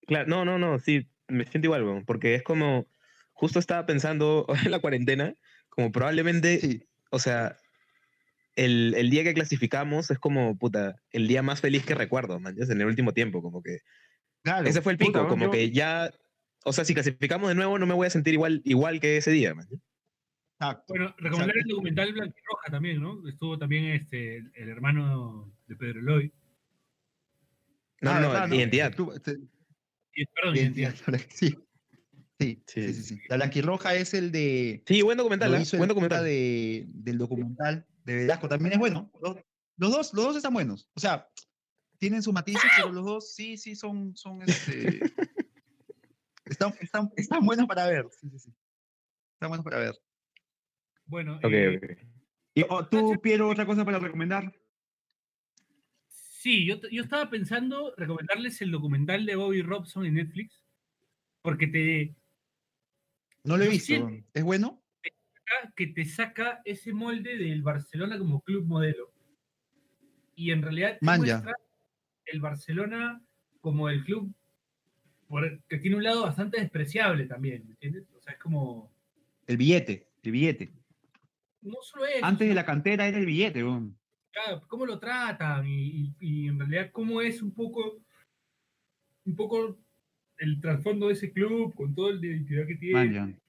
[0.06, 2.88] claro, no, no, no, sí, me siento igual, weón, porque es como,
[3.34, 5.34] justo estaba pensando en la cuarentena,
[5.70, 6.84] como probablemente, Sí.
[7.10, 7.58] o sea,
[8.56, 12.56] el, el día que clasificamos es como, puta, el día más feliz que recuerdo, man,
[12.58, 13.80] en el último tiempo, como que,
[14.44, 16.12] Claro, ese fue el pico, como yo- que ya,
[16.66, 19.32] o sea, si clasificamos de nuevo no me voy a sentir igual, igual que ese
[19.32, 19.68] día, man.
[20.60, 20.94] Exacto.
[20.94, 21.60] Bueno, recomendar Exacto.
[21.66, 23.28] el documental Blanquirroja también, ¿no?
[23.28, 26.32] Estuvo también este, el, hermano de Pedro Eloy.
[28.02, 28.96] No, Ah, no, verdad, identidad.
[28.96, 29.38] Tú- te-
[30.14, 31.22] Y, perdón, identidad, identidad.
[31.30, 31.56] Sí.
[32.40, 33.22] Sí, Sí, sí, sí, sí.
[33.30, 34.84] La blanquirroja es el de.
[34.88, 35.62] Sí, buen documental, lo ¿ah?
[35.62, 36.24] hizo buen documental.
[36.24, 38.48] de, del documental de Velasco.
[38.50, 39.12] También es bueno.
[39.22, 39.38] Los,
[39.78, 40.90] los dos, los dos están buenos.
[40.94, 41.28] O sea,
[41.98, 45.00] tienen sus matices, pero los dos sí, sí son, son este.
[46.46, 48.08] están, están, están buenos para ver.
[48.20, 48.54] Sí, sí, sí.
[49.34, 49.96] Están buenos para ver.
[51.06, 52.08] Bueno, Ok, eh, ok.
[52.54, 54.54] Y, oh, ¿Tú, Piero, otra cosa para recomendar?
[56.08, 60.66] sí, yo, yo estaba pensando recomendarles el documental de Bobby Robson en Netflix,
[61.44, 62.16] porque te
[63.44, 63.86] No lo he visto.
[63.86, 64.81] siento- ¿Es bueno?
[65.60, 69.12] Saca- que te saca ese molde del Barcelona como club modelo.
[70.36, 71.06] Y en realidad te
[71.42, 71.56] muestra
[72.26, 73.22] el Barcelona
[73.60, 74.34] como el club
[75.28, 78.06] por- que tiene un lado bastante despreciable también, ¿me entiendes?
[78.18, 78.92] O sea, es como
[79.48, 80.74] el billete, el billete.
[81.62, 82.26] No solo eso.
[82.26, 83.62] Antes de la cantera era el billete,
[84.32, 88.02] claro, cómo lo tratan y, y- y en realidad cómo es un poco,
[89.26, 89.78] un poco
[90.38, 93.20] el trasfondo de ese club con todo el de identidad que tiene.
[93.20, 93.40] Man.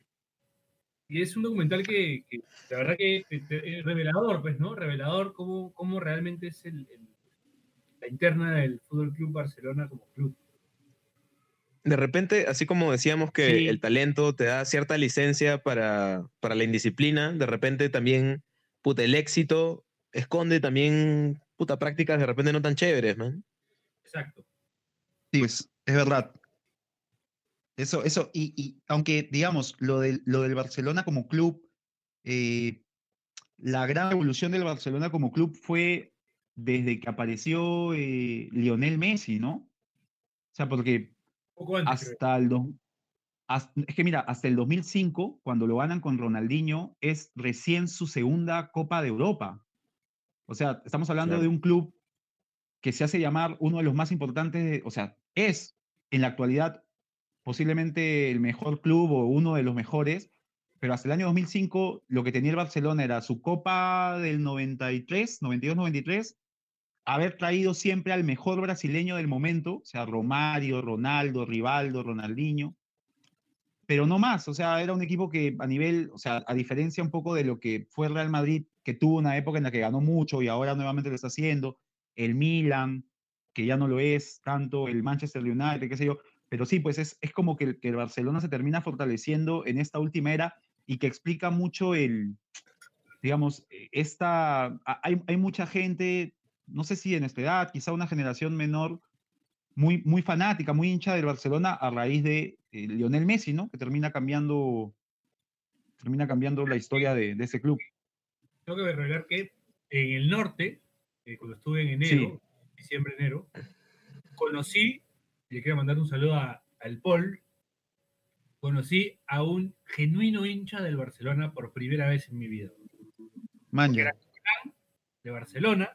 [1.13, 2.41] Y es un documental que, que
[2.71, 4.75] la verdad que es revelador, pues, ¿no?
[4.75, 7.09] Revelador cómo, cómo realmente es el, el-
[8.01, 10.35] la interna del Fútbol Club Barcelona como club.
[11.85, 13.69] De repente, así como decíamos que Sí.
[13.69, 18.43] el talento te da cierta licencia para, para la indisciplina, de repente también,
[18.81, 23.45] puta, el éxito esconde también, puta, prácticas de repente no tan chéveres, man.
[24.03, 24.43] Exacto.
[25.31, 26.33] Sí, pues, es verdad.
[27.77, 31.67] Eso, eso, y, y aunque, digamos, lo del, lo del Barcelona como club,
[32.25, 32.85] eh,
[33.57, 36.15] la gran evolución del Barcelona como club fue
[36.55, 39.55] desde que apareció eh, Lionel Messi, ¿no?
[39.55, 41.17] O sea, porque
[41.57, 42.13] Un poco antes, creo.
[42.13, 42.67] hasta el dos-
[43.49, 48.07] has- es que mira, hasta el 2005, cuando lo ganan con Ronaldinho, es recién su
[48.07, 49.67] segunda Copa de Europa.
[50.47, 51.43] O sea, estamos hablando Claro.
[51.43, 51.95] de un club
[52.83, 55.79] que se hace llamar uno de los más importantes, de- o sea, es
[56.11, 56.82] en la actualidad
[57.43, 60.31] posiblemente el mejor club o uno de los mejores,
[60.79, 65.41] pero hasta el año 2005 lo que tenía el Barcelona era su Copa del 93,
[65.43, 66.37] 92-93,
[67.05, 72.77] haber traído siempre al mejor brasileño del momento, o sea, Romario, Ronaldo, Rivaldo, Ronaldinho,
[73.87, 77.03] pero no más, o sea, era un equipo que a nivel, o sea, a diferencia
[77.03, 79.81] un poco de lo que fue Real Madrid, que tuvo una época en la que
[79.81, 81.79] ganó mucho y ahora nuevamente lo está haciendo,
[82.15, 83.05] el Milan,
[83.53, 86.19] que ya no lo es tanto, el Manchester United, qué sé yo,
[86.53, 89.79] pero sí, pues es, es como que, el- que el Barcelona se termina fortaleciendo en
[89.79, 92.37] esta última era y que explica mucho el,
[93.23, 96.35] digamos, eh, esta, hay, hay mucha gente,
[96.67, 99.01] no sé si en esta edad, quizá una generación menor,
[99.75, 103.71] muy, muy fanática, muy hincha del Barcelona a raíz de eh, Lionel Messi, ¿no?
[103.71, 104.95] Que termina cambiando,
[105.97, 107.79] termina cambiando la historia de, de ese club.
[108.67, 109.53] Tengo que revelar que
[109.89, 110.83] en el norte,
[111.25, 112.43] eh, cuando estuve en enero,
[112.77, 113.49] diciembre, enero,
[114.35, 115.01] conocí,
[115.53, 117.41] le quiero mandar un saludo a- al Paul,
[118.59, 122.71] conocí a un genuino hincha del Barcelona por primera vez en mi vida.
[123.71, 124.13] Manja.
[125.23, 125.91] De Barcelona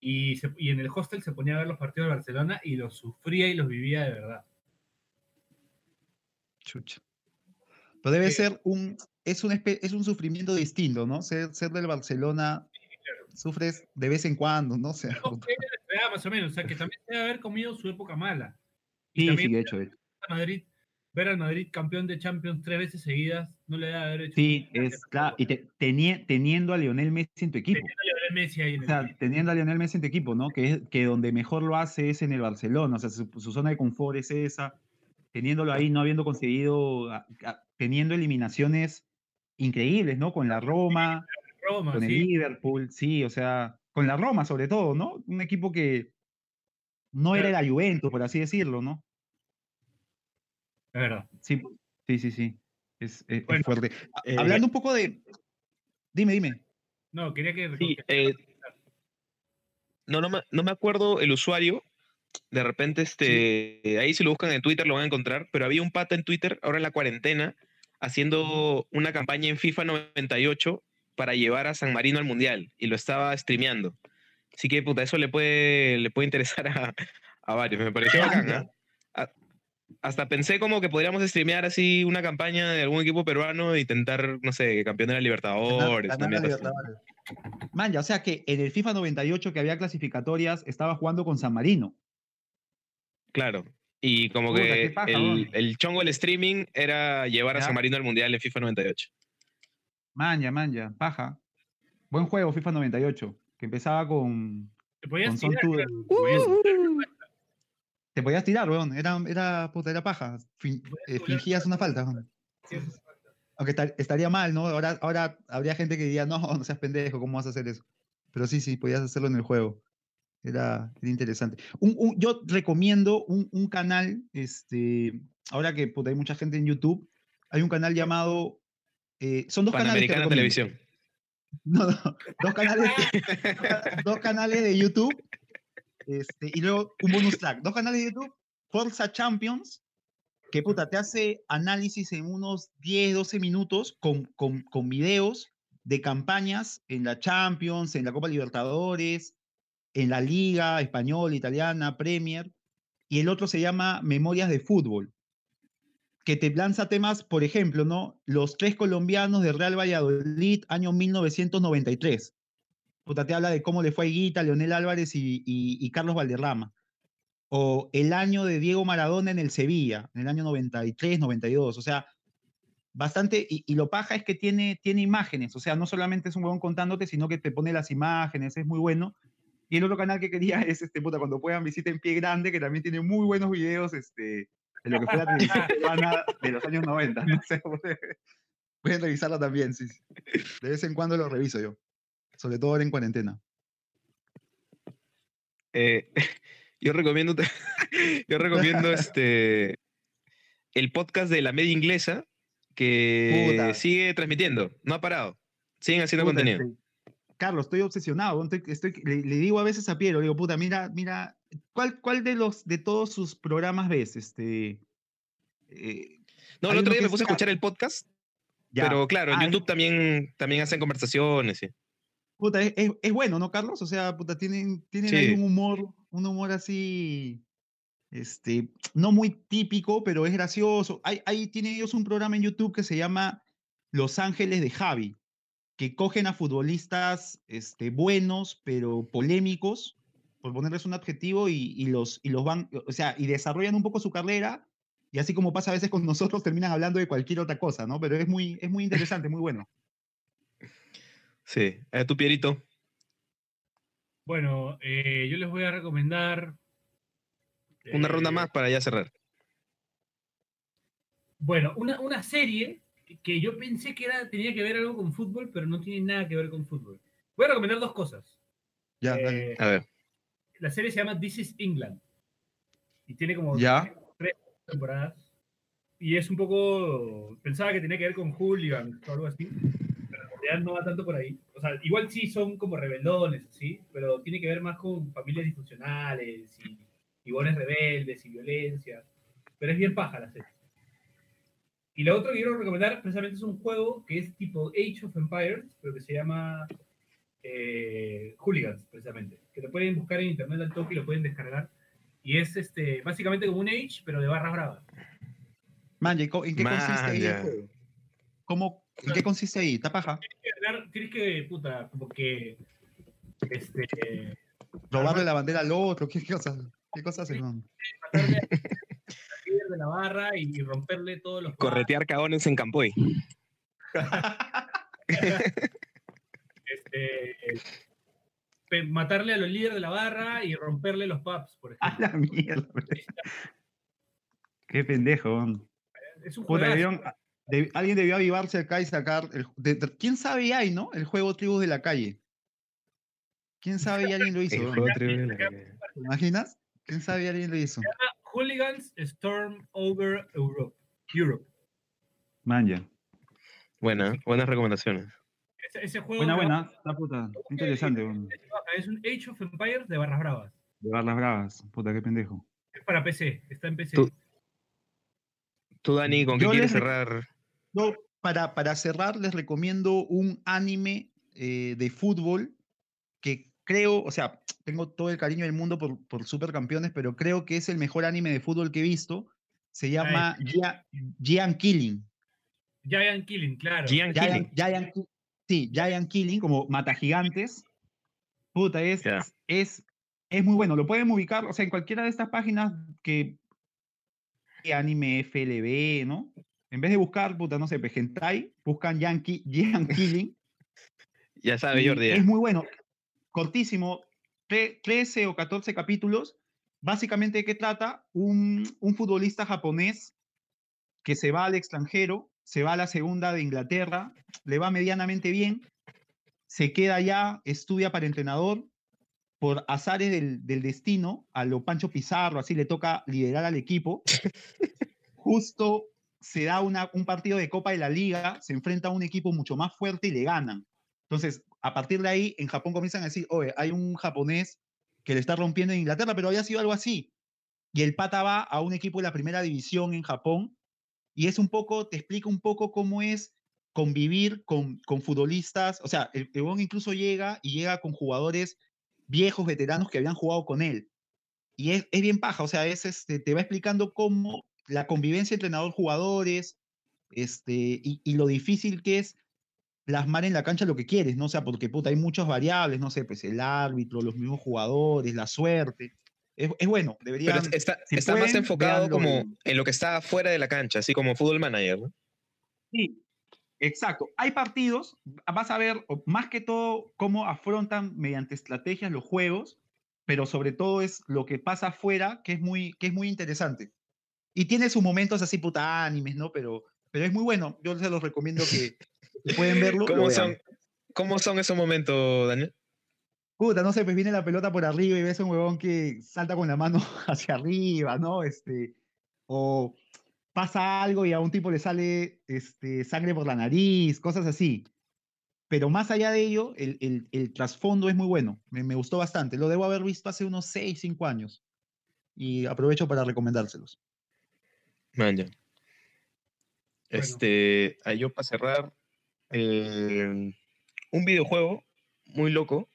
[0.00, 2.76] y, se- y en el hostel se ponía a ver los partidos de Barcelona y
[2.76, 4.44] los sufría y los vivía de verdad.
[6.60, 7.00] Chucha.
[8.02, 8.36] Pero debe Sí.
[8.36, 11.20] ser un, es un, es un sufrimiento distinto, ¿no?
[11.22, 12.66] Ser, ser del Barcelona,
[13.34, 14.90] sufres de vez en cuando, ¿no?
[14.90, 15.38] O sea, No,
[16.12, 18.56] más o menos, o sea que también debe haber comido su época mala.
[19.14, 19.76] Y sí, también sí, de hecho,
[20.28, 20.64] a Madrid,
[21.12, 24.34] ver al Madrid campeón de Champions tres veces seguidas no le debe haber hecho.
[24.36, 25.34] Sí, es claro.
[25.38, 27.78] Y te- teni- teniendo a Lionel Messi en tu equipo.
[27.80, 29.16] Teniendo a Lionel Messi ahí en O sea, equipo.
[29.18, 30.50] teniendo a Lionel Messi en tu equipo, ¿no?
[30.50, 32.96] Que, es, que donde mejor lo hace es en el Barcelona.
[32.96, 34.80] O sea, su, su zona de confort es esa.
[35.32, 39.06] Teniéndolo ahí, no habiendo conseguido, a- a- teniendo eliminaciones
[39.56, 40.32] increíbles, ¿no?
[40.32, 41.26] Con la Roma,
[41.68, 42.18] Roma, con el sí.
[42.24, 45.22] Liverpool, sí, o sea, con la Roma sobre todo, ¿no?
[45.26, 46.12] Un equipo que
[47.12, 49.02] no era la Juventus, por así decirlo, ¿no?
[50.92, 51.28] Es verdad.
[51.40, 51.60] Sí,
[52.08, 52.56] sí, sí, sí.
[53.00, 53.90] Es, es- es fuerte.
[54.24, 55.20] Eh, Hablando un poco de...
[56.12, 56.62] Dime, dime.
[57.12, 57.76] No, quería que.
[57.78, 58.34] Sí, eh,
[60.06, 61.82] no, no me, no me acuerdo el usuario.
[62.50, 65.82] De repente, este, ahí si lo buscan en Twitter lo van a encontrar, pero había
[65.82, 67.56] un pata en Twitter, ahora en la cuarentena,
[68.00, 70.82] haciendo una campaña en FIFA 98
[71.14, 73.94] para llevar a San Marino al Mundial y lo estaba streameando.
[74.58, 76.92] Así que, puta, eso le puede, le puede interesar a,
[77.42, 77.80] a varios.
[77.80, 78.70] Me pareció bacán, ¿ah?
[79.14, 79.30] A-
[80.02, 84.38] Hasta pensé como que podríamos streamear así una campaña de algún equipo peruano e intentar,
[84.42, 86.10] no sé, campeón de la Libertadores.
[86.18, 86.72] La.
[87.72, 91.38] Man, ya, o sea que en el FIFA 98 que había clasificatorias estaba jugando con
[91.38, 91.94] San Marino.
[93.32, 93.64] Claro.
[94.00, 97.62] Y como Puta, que paja, el, chongo del streaming era llevar a.
[97.62, 99.08] San Marino al Mundial en FIFA 98.
[100.14, 101.38] Manja, manja, paja.
[102.10, 105.76] Buen juego, FIFA 98, que empezaba con, Te podías con tirar, Tudor.
[105.76, 107.08] claro, te podías tirar,
[108.14, 108.96] Te podías tirar, weón.
[108.96, 110.38] Era, era, puta, era paja.
[110.58, 112.30] Fin- eh, fingías una falta, weón.
[113.56, 114.66] Aunque esta- estaría mal, ¿no?
[114.68, 117.84] Ahora, ahora habría gente que diría, no, no seas pendejo, ¿cómo vas a hacer eso?
[118.32, 119.82] Pero sí, sí, podías hacerlo en el juego.
[120.44, 121.62] Era, era interesante.
[121.80, 126.66] Un- un- yo recomiendo un, un canal, este, ahora que puta, hay mucha gente en
[126.66, 127.08] YouTube,
[127.50, 128.60] hay un canal llamado,
[129.20, 130.28] eh, son dos canales Panamericana.
[130.28, 130.78] Televisión.
[131.64, 132.90] No, no, dos canales,
[134.04, 135.12] dos canales de YouTube
[136.08, 137.60] este, y luego un bonus track.
[137.62, 138.34] Dos canales de YouTube,
[138.70, 139.82] Forza Champions,
[140.50, 145.52] que puta, te hace análisis en unos 10, 12 minutos con, con, con videos
[145.84, 149.34] de campañas en la Champions, en la Copa Libertadores,
[149.92, 152.50] en la Liga Española, Italiana, Premier,
[153.10, 155.12] y el otro se llama Memorias de Fútbol,
[156.28, 158.20] que te lanza temas, por ejemplo, ¿no?
[158.26, 162.34] Los tres colombianos de Real Valladolid, año 1993.
[163.04, 166.74] Puta, te habla de cómo le fue a Higuita, Leonel Álvarez y, Carlos Valderrama.
[167.48, 171.78] O el año de Diego Maradona en el Sevilla, en el año 93, 92.
[171.78, 172.04] O sea,
[172.92, 173.46] bastante.
[173.48, 175.56] Y, y lo paja es que tiene, tiene imágenes.
[175.56, 178.66] O sea, no solamente es un huevón contándote, sino que te pone las imágenes, es
[178.66, 179.14] muy bueno.
[179.70, 182.60] Y el otro canal que quería es este puta, cuando puedan visiten Pie Grande, que
[182.60, 184.50] también tiene muy buenos videos este,
[184.84, 187.24] de lo que fue la televisión peruana de los años 90.
[187.24, 187.98] No sé, puede-
[188.80, 190.00] pueden revisarla también, sí, sí.
[190.62, 191.76] De vez en cuando lo reviso yo.
[192.36, 193.40] Sobre todo ahora en cuarentena.
[195.72, 196.10] Eh,
[196.80, 197.34] yo recomiendo,
[198.28, 199.78] yo recomiendo este
[200.74, 202.24] el podcast de la media inglesa
[202.74, 203.74] que Puta.
[203.74, 205.38] sigue transmitiendo, no ha parado.
[205.80, 206.62] Siguen haciendo Puta, contenido.
[206.64, 208.42] este, Carlos, estoy obsesionado.
[208.44, 211.36] estoy- estoy- le, le digo a veces a Piero, le digo, puta, mira, mira,
[211.72, 214.16] ¿cuál, cuál de los de todos sus programas ves?
[214.16, 214.80] Este,
[215.68, 216.20] eh,
[216.62, 218.06] No, el otro día me puse a escuchar el podcast,
[218.70, 218.84] ya.
[218.84, 221.58] pero claro, en Ah, YouTube también, también hacen conversaciones.
[221.58, 221.68] sí.
[222.36, 223.82] Puta, es, es- es bueno, ¿no, Carlos?
[223.82, 227.42] O sea, puta, tienen, tienen ahí un humor, un humor así,
[228.12, 231.00] este, no muy típico, pero es gracioso.
[231.02, 233.44] Hay, hay, tienen ellos un programa en YouTube que se llama
[233.90, 235.18] Los Ángeles de Javi,
[235.76, 239.97] que cogen a futbolistas este, buenos, pero polémicos,
[240.48, 243.82] por ponerles un adjetivo, y, y los, y los van, o sea, y desarrollan un
[243.82, 244.68] poco su carrera,
[245.10, 248.00] y así como pasa a veces con nosotros, terminan hablando de cualquier otra cosa, ¿no?
[248.00, 249.68] Pero es muy, es muy interesante, muy bueno.
[251.44, 252.62] Sí, a tu Pierito.
[254.26, 256.54] Bueno, eh, yo les voy a recomendar.
[257.94, 259.10] Una ronda eh, más para ya cerrar.
[261.38, 262.82] Bueno, una, una serie
[263.22, 266.28] que yo pensé que era, tenía que ver algo con fútbol, pero no tiene nada
[266.28, 267.00] que ver con fútbol.
[267.36, 268.38] Voy a recomendar dos cosas.
[269.00, 269.56] Ya, Eh, dale.
[269.58, 269.86] A ver.
[270.58, 272.00] La serie se llama This is England.
[273.06, 273.92] Y tiene como Ya.
[274.16, 274.34] tres
[274.66, 275.32] temporadas.
[275.98, 277.36] Y es un poco.
[277.42, 279.46] Pensaba que tenía que ver con Hooligan o algo así.
[280.10, 281.38] Pero en realidad no va tanto por ahí.
[281.54, 283.80] O sea, igual sí son como rebeldones, ¿sí?
[283.92, 286.78] Pero tiene que ver más con familias disfuncionales y
[287.24, 289.02] iguales rebeldes y violencia.
[289.58, 290.48] Pero es bien paja la serie.
[291.94, 295.16] Y lo otro que quiero recomendar precisamente es un juego que es tipo Age of
[295.16, 296.68] Empires, pero que se llama
[297.42, 299.38] eh, Hooligans, precisamente.
[299.52, 301.70] Que lo pueden buscar en internet al toque y lo pueden descargar.
[302.22, 304.82] Y es este, básicamente como un Age, pero de barras bravas.
[306.00, 307.42] Man, ¿y co- ¿en qué consiste ahí el Manja.
[307.42, 307.68] juego?
[308.44, 309.74] ¿Cómo, ¿En qué consiste ahí?
[309.74, 310.18] ¿Está paja?
[310.18, 312.56] Tienes que ganar- Tienes que, puta, como que.
[313.50, 313.86] Este.
[314.90, 316.08] ¿Robarle la bandera al otro?
[316.08, 316.56] ¿Qué cosas?
[316.94, 317.62] ¿Qué cosas man?
[318.12, 321.54] líder de la barra y romperle todos los.
[321.56, 322.92] Corretear cagones en Campoy.
[326.92, 327.60] Este,
[328.68, 332.06] pe- matarle a los líderes de la barra y romperle los pubs, por A ejemplo.
[332.08, 332.68] la mierda.
[334.66, 335.46] Qué pendejo.
[336.24, 337.00] Es un Puta, debieron-
[337.46, 339.28] de- alguien debió avivarse acá y sacar.
[339.32, 340.90] El, de- de- ¿Quién sabe y hay, no?
[340.92, 342.18] El juego Tribus de la Calle.
[343.60, 344.56] ¿Quién sabe y alguien lo hizo?
[344.56, 344.92] El.
[344.94, 346.58] ¿Te imaginas?
[346.84, 347.80] ¿Quién sabe y alguien lo hizo?
[348.22, 350.76] Hooligans Storm Over Europe.
[351.14, 351.44] Europe.
[352.44, 352.82] Man, ya.
[353.80, 355.06] Buena, buenas recomendaciones.
[355.68, 356.36] Ese, ese juego Buena, ¿no?
[356.38, 356.72] buena.
[356.76, 357.30] Está puta.
[357.50, 358.02] Interesante.
[358.76, 360.52] es un Age of Empires de barras bravas.
[360.80, 361.64] De las bravas.
[361.72, 362.44] Puta, qué pendejo.
[362.72, 363.96] Es para PC, está en PC.
[363.96, 364.10] Tú-
[365.82, 367.28] Tú, Dani, ¿con qué quieres cerrar?
[367.72, 372.54] Yo, para, para cerrar, les recomiendo un anime eh, de fútbol
[373.20, 377.44] que creo, o sea, tengo todo el cariño del mundo por, por Supercampeones, pero creo
[377.44, 379.28] que es el mejor anime de fútbol que he visto.
[379.70, 380.84] Se llama Gia-
[381.22, 382.04] Giant Killing.
[382.84, 383.86] Giant Killing, claro.
[383.86, 384.50] Gian Killing.
[384.54, 384.94] Giant, Giant
[385.48, 387.64] sí, Giant Killing, como mata gigantes.
[388.52, 389.02] Puta, es,
[389.46, 389.84] es,
[390.30, 390.76] es muy bueno.
[390.76, 392.72] Lo pueden ubicar, o sea, en cualquiera de estas páginas
[393.02, 393.38] que
[394.72, 396.30] anime FLB, ¿no?
[396.70, 400.36] En vez de buscar, puta, no sé, pues, hentai, buscan Yankee, Giant Killing.
[401.36, 402.10] Ya sabe, Jordi.
[402.10, 402.64] Es muy bueno.
[403.30, 404.00] Cortísimo,
[404.48, 406.36] tre- 13 o 14 capítulos.
[406.80, 408.06] Básicamente, ¿de qué trata?
[408.12, 410.14] Un, un futbolista japonés
[411.04, 415.32] que se va al extranjero, se va a la segunda de Inglaterra, le va medianamente
[415.32, 415.68] bien,
[416.46, 418.66] se queda allá, estudia para entrenador,
[419.38, 424.02] por azares del, del destino, a lo Pancho Pizarro, así le toca liderar al equipo.
[425.14, 425.88] Justo
[426.22, 429.30] se da una, un partido de Copa de la Liga, se enfrenta a un equipo
[429.30, 430.66] mucho más fuerte y le ganan.
[431.10, 434.58] Entonces, a partir de ahí, en Japón comienzan a decir, oye, hay un japonés
[435.04, 437.12] que le está rompiendo en Inglaterra, pero había sido algo así.
[437.74, 440.57] Y el pata va a un equipo de la primera división en Japón
[441.18, 443.34] y es un poco, te explica un poco cómo es
[443.72, 445.80] convivir con, con futbolistas.
[445.82, 448.56] O sea, el Ebon incluso llega y llega con jugadores
[449.08, 450.88] viejos, veteranos que habían jugado con él.
[451.56, 455.34] Y es, es bien paja, o sea, es, este, te va explicando cómo la convivencia
[455.34, 456.56] entrenador-jugadores,
[457.10, 459.16] este, y, y lo difícil que es
[459.86, 461.24] plasmar en la cancha lo que quieres, ¿no?
[461.24, 465.16] O sea, porque puta, hay muchas variables, no sé, pues el árbitro, los mismos jugadores,
[465.16, 465.96] la suerte.
[466.38, 467.32] Es, es bueno, debería.
[467.34, 470.78] Pero está, si está más enfocado como en- lo que está fuera de la cancha,
[470.78, 471.92] así como Fútbol Manager, ¿no?
[472.70, 473.02] Sí,
[473.58, 474.08] exacto.
[474.16, 479.58] Hay partidos, vas a ver más que todo cómo afrontan mediante estrategias los juegos,
[480.04, 483.72] pero sobre todo es lo que pasa afuera, que es muy, que es muy interesante.
[484.32, 486.30] Y tiene sus momentos así puta animes, ¿no?
[486.30, 486.62] Pero,
[486.92, 487.58] pero es muy bueno.
[487.64, 488.76] Yo se los recomiendo que
[489.24, 489.86] si pueden verlo.
[489.88, 490.38] lo ¿Cómo son,
[490.94, 492.54] ¿Cómo son esos momentos, Daniel?
[493.38, 496.02] Puta, no sé, pues viene la pelota por arriba y ves a un huevón que
[496.02, 498.24] salta con la mano hacia arriba, ¿no?
[498.24, 498.74] Este,
[499.26, 499.74] o
[500.32, 504.64] pasa algo y a un tipo le sale este, sangre por la nariz, cosas así.
[505.48, 508.42] Pero más allá de ello, el, el- el trasfondo es muy bueno.
[508.50, 509.38] Me, me gustó bastante.
[509.38, 511.44] Lo debo haber visto hace unos 6, 5 años.
[512.16, 513.80] Y aprovecho para recomendárselos.
[514.96, 515.30] Man, ya.
[516.90, 518.72] Este, ahí yo para cerrar,
[519.30, 520.32] eh,
[520.92, 521.64] un videojuego
[522.06, 522.68] muy loco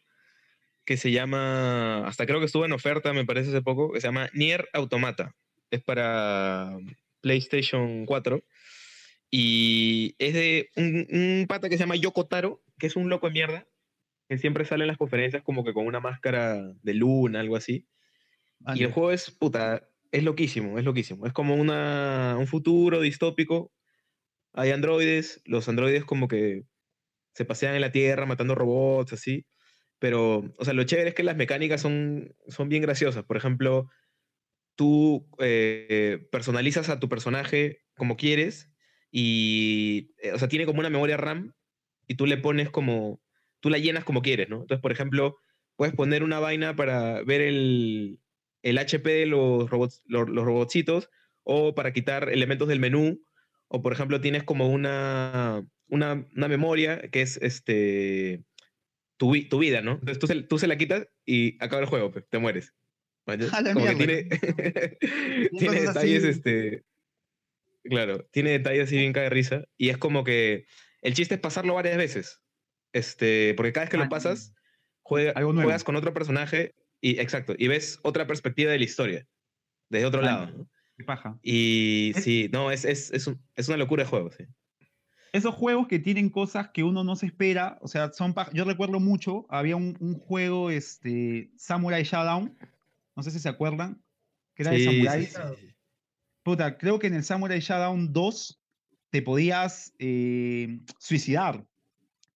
[0.86, 4.07] que se llama, hasta creo que estuvo en oferta, me parece hace poco, que se
[4.07, 5.36] llama Nier Automata.
[5.71, 6.77] Es para
[7.21, 8.43] PlayStation 4
[9.31, 13.27] y es de un, un pata que se llama Yoko Taro, que es un loco
[13.27, 13.67] de mierda,
[14.29, 17.88] que siempre sale en las conferencias como que con una máscara de luna, algo así.
[18.63, 21.25] Ah, Y el juego es, puta, es loquísimo, es loquísimo.
[21.25, 23.71] Es como una, un futuro distópico.
[24.53, 26.63] Hay androides, los androides como que
[27.34, 29.47] se pasean en la Tierra matando robots, así.
[30.03, 33.23] Pero, o sea, lo chévere es que las mecánicas son, son bien graciosas.
[33.23, 33.89] Por ejemplo,
[34.75, 38.69] tú eh, personalizas a tu personaje como quieres
[39.11, 41.53] y, eh, o sea, tiene como una memoria RAM
[42.05, 43.21] y tú le pones como,
[43.61, 44.63] tú la llenas como quieres, ¿no?
[44.63, 45.37] Entonces, por ejemplo,
[45.77, 48.19] puedes poner una vaina para ver el,
[48.61, 51.09] el HP de los, robots, los, los robotcitos
[51.43, 53.23] o para quitar elementos del menú.
[53.69, 58.43] O, por ejemplo, tienes como una, una, una memoria que es este,
[59.24, 59.93] tu, tu vida, ¿no?
[59.93, 62.74] Entonces tú se, tú se la quitas y acaba el juego, pues, te mueres.
[63.26, 63.38] Como
[63.86, 64.28] que tiene,
[65.59, 66.30] tiene detalles, así.
[66.30, 66.84] este...
[67.86, 69.63] Claro, tiene detalles así bien cae de risa.
[69.78, 70.65] Y es como que
[71.01, 72.41] el chiste es pasarlo varias veces.
[72.93, 74.53] Este, porque cada vez que Ah, lo pasas,
[75.01, 79.28] juega- juegas con otro personaje y exacto, y ves otra perspectiva de la historia,
[79.89, 80.47] desde otro Ah, lado.
[80.57, 80.69] ¿no?
[80.97, 81.39] Qué paja.
[81.41, 84.45] Y Es- sí, no, es, es, es, un- es una locura de juego, sí.
[85.34, 88.99] Esos juegos que tienen cosas que uno no se espera, o sea, son yo recuerdo
[88.99, 92.55] mucho, había un, un juego, este, Samurai Shodown,
[93.15, 94.03] no sé si se acuerdan,
[94.53, 95.25] que era de Sí, sí,
[95.59, 95.75] sí.
[96.43, 98.63] Puta, creo que en el Samurai Shodown 2
[99.09, 101.67] te podías eh, suicidar, o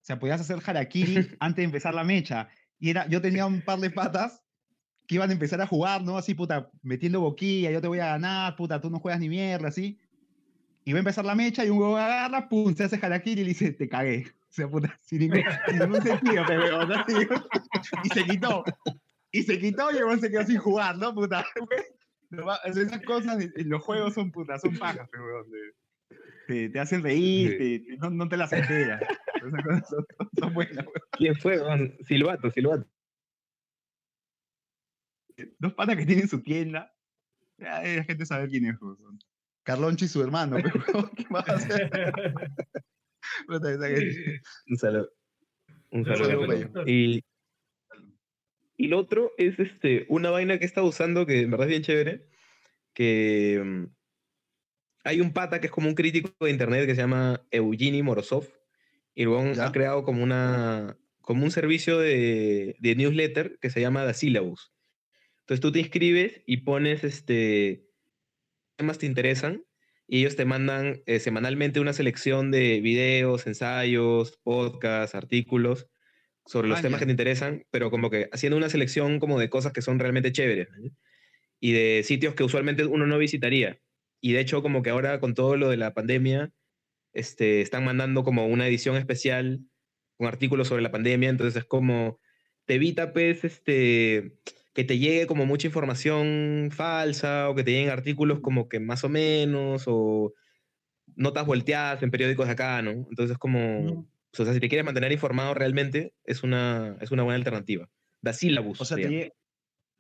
[0.02, 3.80] sea, podías hacer harakiri antes de empezar la mecha, y era, yo tenía un par
[3.80, 4.44] de patas
[5.08, 6.18] que iban a empezar a jugar, ¿no?
[6.18, 9.68] Así, puta, metiendo boquilla, yo te voy a ganar, puta, tú no juegas ni mierda,
[9.68, 10.00] así.
[10.88, 13.44] Y va a empezar la mecha y un huevo agarra, pum, se hace harakiri y
[13.44, 14.26] le dice, te cagué.
[14.50, 16.80] O sea, puta, sin ningún, sin ningún sentido, pero.
[18.06, 18.64] Y se quitó.
[19.30, 21.46] Y se quitó y el se quedó sin jugar, ¿no, puta?
[22.64, 25.46] Esas cosas en los juegos son putas, son pajas, pero
[26.48, 29.02] Te, te hacen reír, te- no, no te las esperas.
[29.46, 30.06] Esas cosas son,
[30.40, 31.02] son buenas, huevón.
[31.12, 31.62] ¿Quién fue?
[31.62, 31.98] man?
[32.08, 32.88] Silbato, Silbato.
[35.60, 36.96] Dos patas que tienen su tienda.
[37.58, 39.20] Eh, la gente sabe quién es, huevón.
[39.68, 41.92] Carloncho y su hermano, pero ¿qué más va a hacer?
[44.70, 45.10] Un saludo.
[45.92, 46.58] Un Saludo, saludo.
[46.58, 46.84] saludo.
[46.88, 47.26] Y,
[48.78, 51.72] y lo otro es este, una vaina que he estado usando que en verdad es
[51.72, 52.30] bien chévere,
[52.94, 53.86] que mm,
[55.04, 58.48] hay un pata que es como un crítico de internet que se llama Eugeni Morozov,
[59.16, 59.68] y huevón ¿Ya?
[59.68, 64.72] ha creado como, una, como un servicio de, de newsletter que se llama The Syllabus.
[65.42, 67.87] Entonces tú te inscribes y pones este,
[68.78, 69.66] temas te interesan
[70.08, 75.90] y ellos te mandan eh, semanalmente una selección de videos, ensayos, podcasts, artículos
[76.46, 77.02] sobre los Ah, temas ya.
[77.02, 80.32] que te interesan, pero como que haciendo una selección como de cosas que son realmente
[80.34, 80.70] chéveres
[81.60, 83.82] y de sitios que usualmente uno no visitaría.
[84.22, 86.54] Y de hecho como que ahora con todo lo de la pandemia,
[87.14, 89.62] este, están mandando como una edición especial
[90.18, 92.20] con artículos sobre la pandemia, entonces es como,
[92.66, 94.40] te evita pues este,
[94.78, 99.04] que te llegue como mucha información falsa o que te lleguen artículos como que más
[99.04, 100.36] o menos o
[101.16, 102.92] notas volteadas en periódicos de acá, ¿no?
[102.92, 107.38] Entonces como, o sea, si te quieres mantener informado realmente, es una, es una buena
[107.38, 107.90] alternativa.
[108.22, 108.80] Da sílabus.
[108.80, 109.34] O sea, se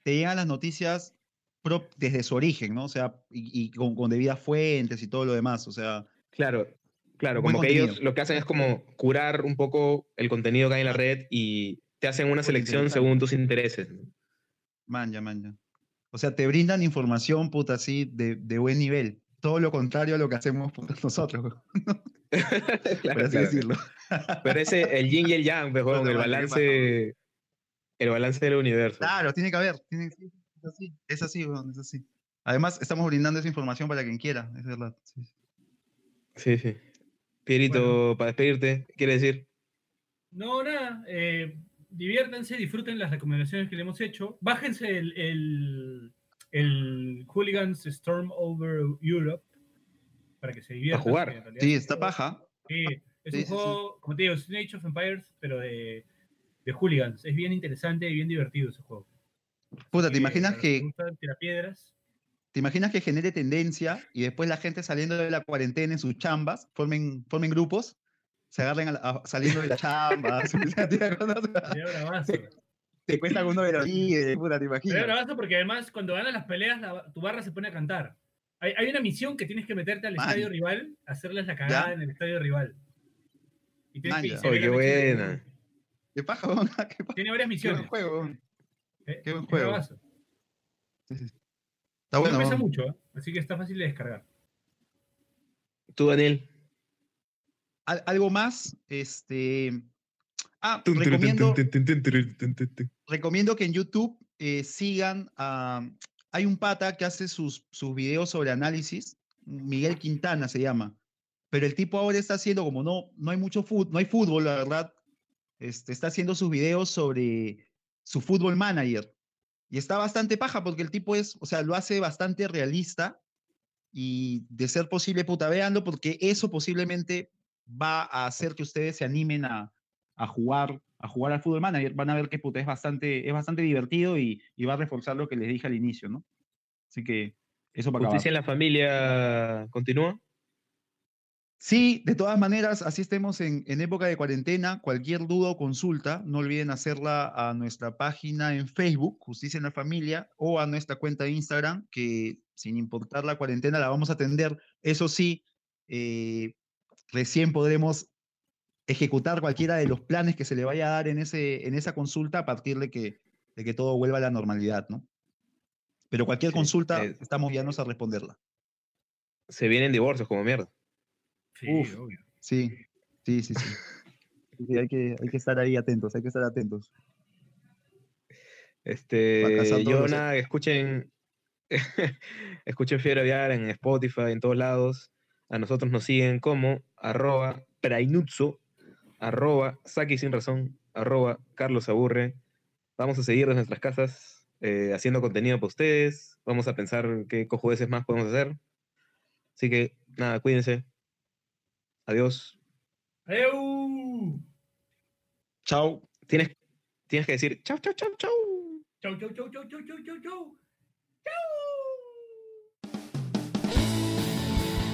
[0.03, 1.15] te, llegan las noticias
[1.97, 2.83] desde su origen, ¿no?
[2.83, 5.67] O sea, y, y con, con debidas fuentes y todo lo demás.
[5.67, 6.67] O sea, Claro,
[7.17, 10.75] claro, como que ellos lo que hacen es como curar un poco el contenido que
[10.75, 13.89] hay en la red y te hacen una selección según tus intereses.
[13.89, 14.16] ¿no?
[14.87, 15.53] Manja, manja.
[16.11, 19.21] O sea, te brindan información, puta, así, de, de buen nivel.
[19.41, 20.71] todo lo contrario a lo que hacemos
[21.03, 21.53] nosotros,
[22.31, 23.45] Claro, por así claro.
[23.45, 23.75] decirlo.
[24.43, 27.15] Pero ese, el yin y el yang, Puta el madre, ¿qué balance,
[27.99, 28.99] el balance del universo.
[28.99, 29.79] Claro, tiene que haber.
[29.89, 32.05] tiene- es así, es así, weón, es así.
[32.43, 34.97] Además, estamos brindando esa información para quien quiera, es verdad.
[35.05, 36.57] sí, sí.
[36.71, 36.77] Sí.
[37.43, 39.47] Pierito, para despedirte, ¿qué quiere decir?
[40.31, 41.03] No, nada.
[41.07, 41.57] eh,
[41.97, 44.37] diviértanse, disfruten las recomendaciones que le hemos hecho.
[44.41, 46.13] Bájense el, el,
[46.51, 49.43] el Hooligans Storm Over Europe
[50.39, 51.03] para que se diviertan.
[51.03, 51.29] jugar.
[51.29, 52.41] en realidad Sí, está paja.
[52.67, 52.85] Sí,
[53.23, 53.45] es Sí, un sí, sí.
[53.53, 56.05] juego, como te digo, es un Age of Empires, pero de,
[56.65, 57.25] de Hooligans.
[57.25, 59.07] Es bien interesante y bien divertido ese juego.
[59.91, 61.17] Puta, ¿te imaginas que, gustan
[62.51, 66.17] ¿te imaginas que genere tendencia y después la gente saliendo de la cuarentena en sus
[66.17, 67.97] chambas, formen, formen grupos,
[68.57, 70.41] se agarren a a- saliendo de la chamba,
[71.21, 72.33] bravazo.
[73.05, 75.03] te cuesta uno de los líderes, puta, ¿te imaginas?
[75.03, 78.15] bravazo porque además cuando ganan las peleas la- tu barra se pone a cantar.
[78.59, 80.27] Hay, hay una misión que tienes que meterte al Man.
[80.27, 81.93] estadio rival, hacerles la cagada ¿Ya?
[81.93, 82.75] en el estadio rival.
[83.93, 85.43] Y tienes Man, que- Oye, qué buena.
[86.15, 86.47] Qué paja,
[86.97, 87.79] qué paja, Tiene varias qué misiones.
[87.81, 88.31] buen juego.
[89.05, 89.83] eh, qué buen juego.
[89.83, 91.25] Sí, sí.
[91.25, 92.37] Está No bueno.
[92.39, 92.61] pesa weón.
[92.61, 92.95] mucho, ¿eh?
[93.13, 94.25] así que está fácil de descargar.
[95.93, 96.49] Tú, Daniel.
[97.87, 99.81] Al- algo más, este.
[100.61, 101.55] Ah, recomiendo,
[103.07, 105.89] recomiendo que en YouTube eh, sigan a.
[106.31, 110.95] Hay un pata que hace sus, sus videos sobre análisis, Miguel Quintana se llama.
[111.49, 114.43] Pero el tipo ahora está haciendo, como no, no hay mucho fútbol, no hay fútbol,
[114.43, 114.93] la verdad,
[115.59, 117.65] este, está haciendo sus videos sobre
[118.03, 119.15] su fútbol manager.
[119.69, 123.21] Y está bastante paja porque el tipo es, o sea, lo hace bastante realista
[123.93, 127.31] y de ser posible, puta, véanlo porque eso posiblemente
[127.69, 129.73] va a hacer que ustedes se animen a,
[130.15, 131.93] a jugar a jugar al fútbol manager.
[131.93, 135.15] Van a ver que puta, es bastante, es bastante divertido y, y va a reforzar
[135.15, 136.25] lo que les dije al inicio, ¿no?
[136.89, 137.35] Así que
[137.73, 138.15] eso para acabar.
[138.15, 140.19] Justicia en la familia continúa.
[141.59, 146.21] Sí, de todas maneras, así estemos en, en época de cuarentena, cualquier duda o consulta,
[146.23, 150.97] no olviden hacerla a nuestra página en Facebook, Justicia en la Familia, o a nuestra
[150.97, 154.55] cuenta de Instagram, que sin importar la cuarentena la vamos a atender.
[154.83, 155.45] Eso sí,
[155.87, 156.53] eh,
[157.11, 158.09] recién podremos
[158.87, 161.93] ejecutar cualquiera de los planes que se le vaya a dar en, ese, en esa
[161.93, 163.19] consulta a partir de que,
[163.55, 165.03] de que todo vuelva a la normalidad, ¿no?
[166.09, 168.39] Pero cualquier Sí, consulta, eh, estamos guiándonos a responderla.
[169.49, 170.69] Se vienen divorcios como mierda.
[171.55, 171.97] Sí, Uf.
[171.97, 172.19] obvio.
[172.39, 172.71] Sí,
[173.25, 173.69] sí, sí, sí.
[174.57, 176.91] Sí, hay, que, hay que estar ahí atentos, hay que estar atentos.
[178.83, 181.11] Este, yo nada, escuchen,
[182.65, 185.11] escuchen Fiebre Aviar en Spotify, en todos lados.
[185.49, 188.59] A nosotros nos siguen como arroba prainutso,
[189.19, 192.35] arroba Saki sin razón, arroba Carlos Aburre.
[192.97, 196.39] Vamos a seguir desde nuestras casas eh, haciendo contenido para ustedes.
[196.45, 198.57] Vamos a pensar qué cojudeces más podemos hacer.
[199.55, 200.85] Así que nada, cuídense.
[202.05, 202.57] Adiós.
[203.25, 204.39] ¡Eu!
[205.65, 206.01] Chao.
[206.27, 206.55] Tienes,
[207.07, 208.31] tienes que decir chau, chau, chau, chau.
[209.01, 210.57] Chau, chau, chau, chau, chau, chau, chau, chau.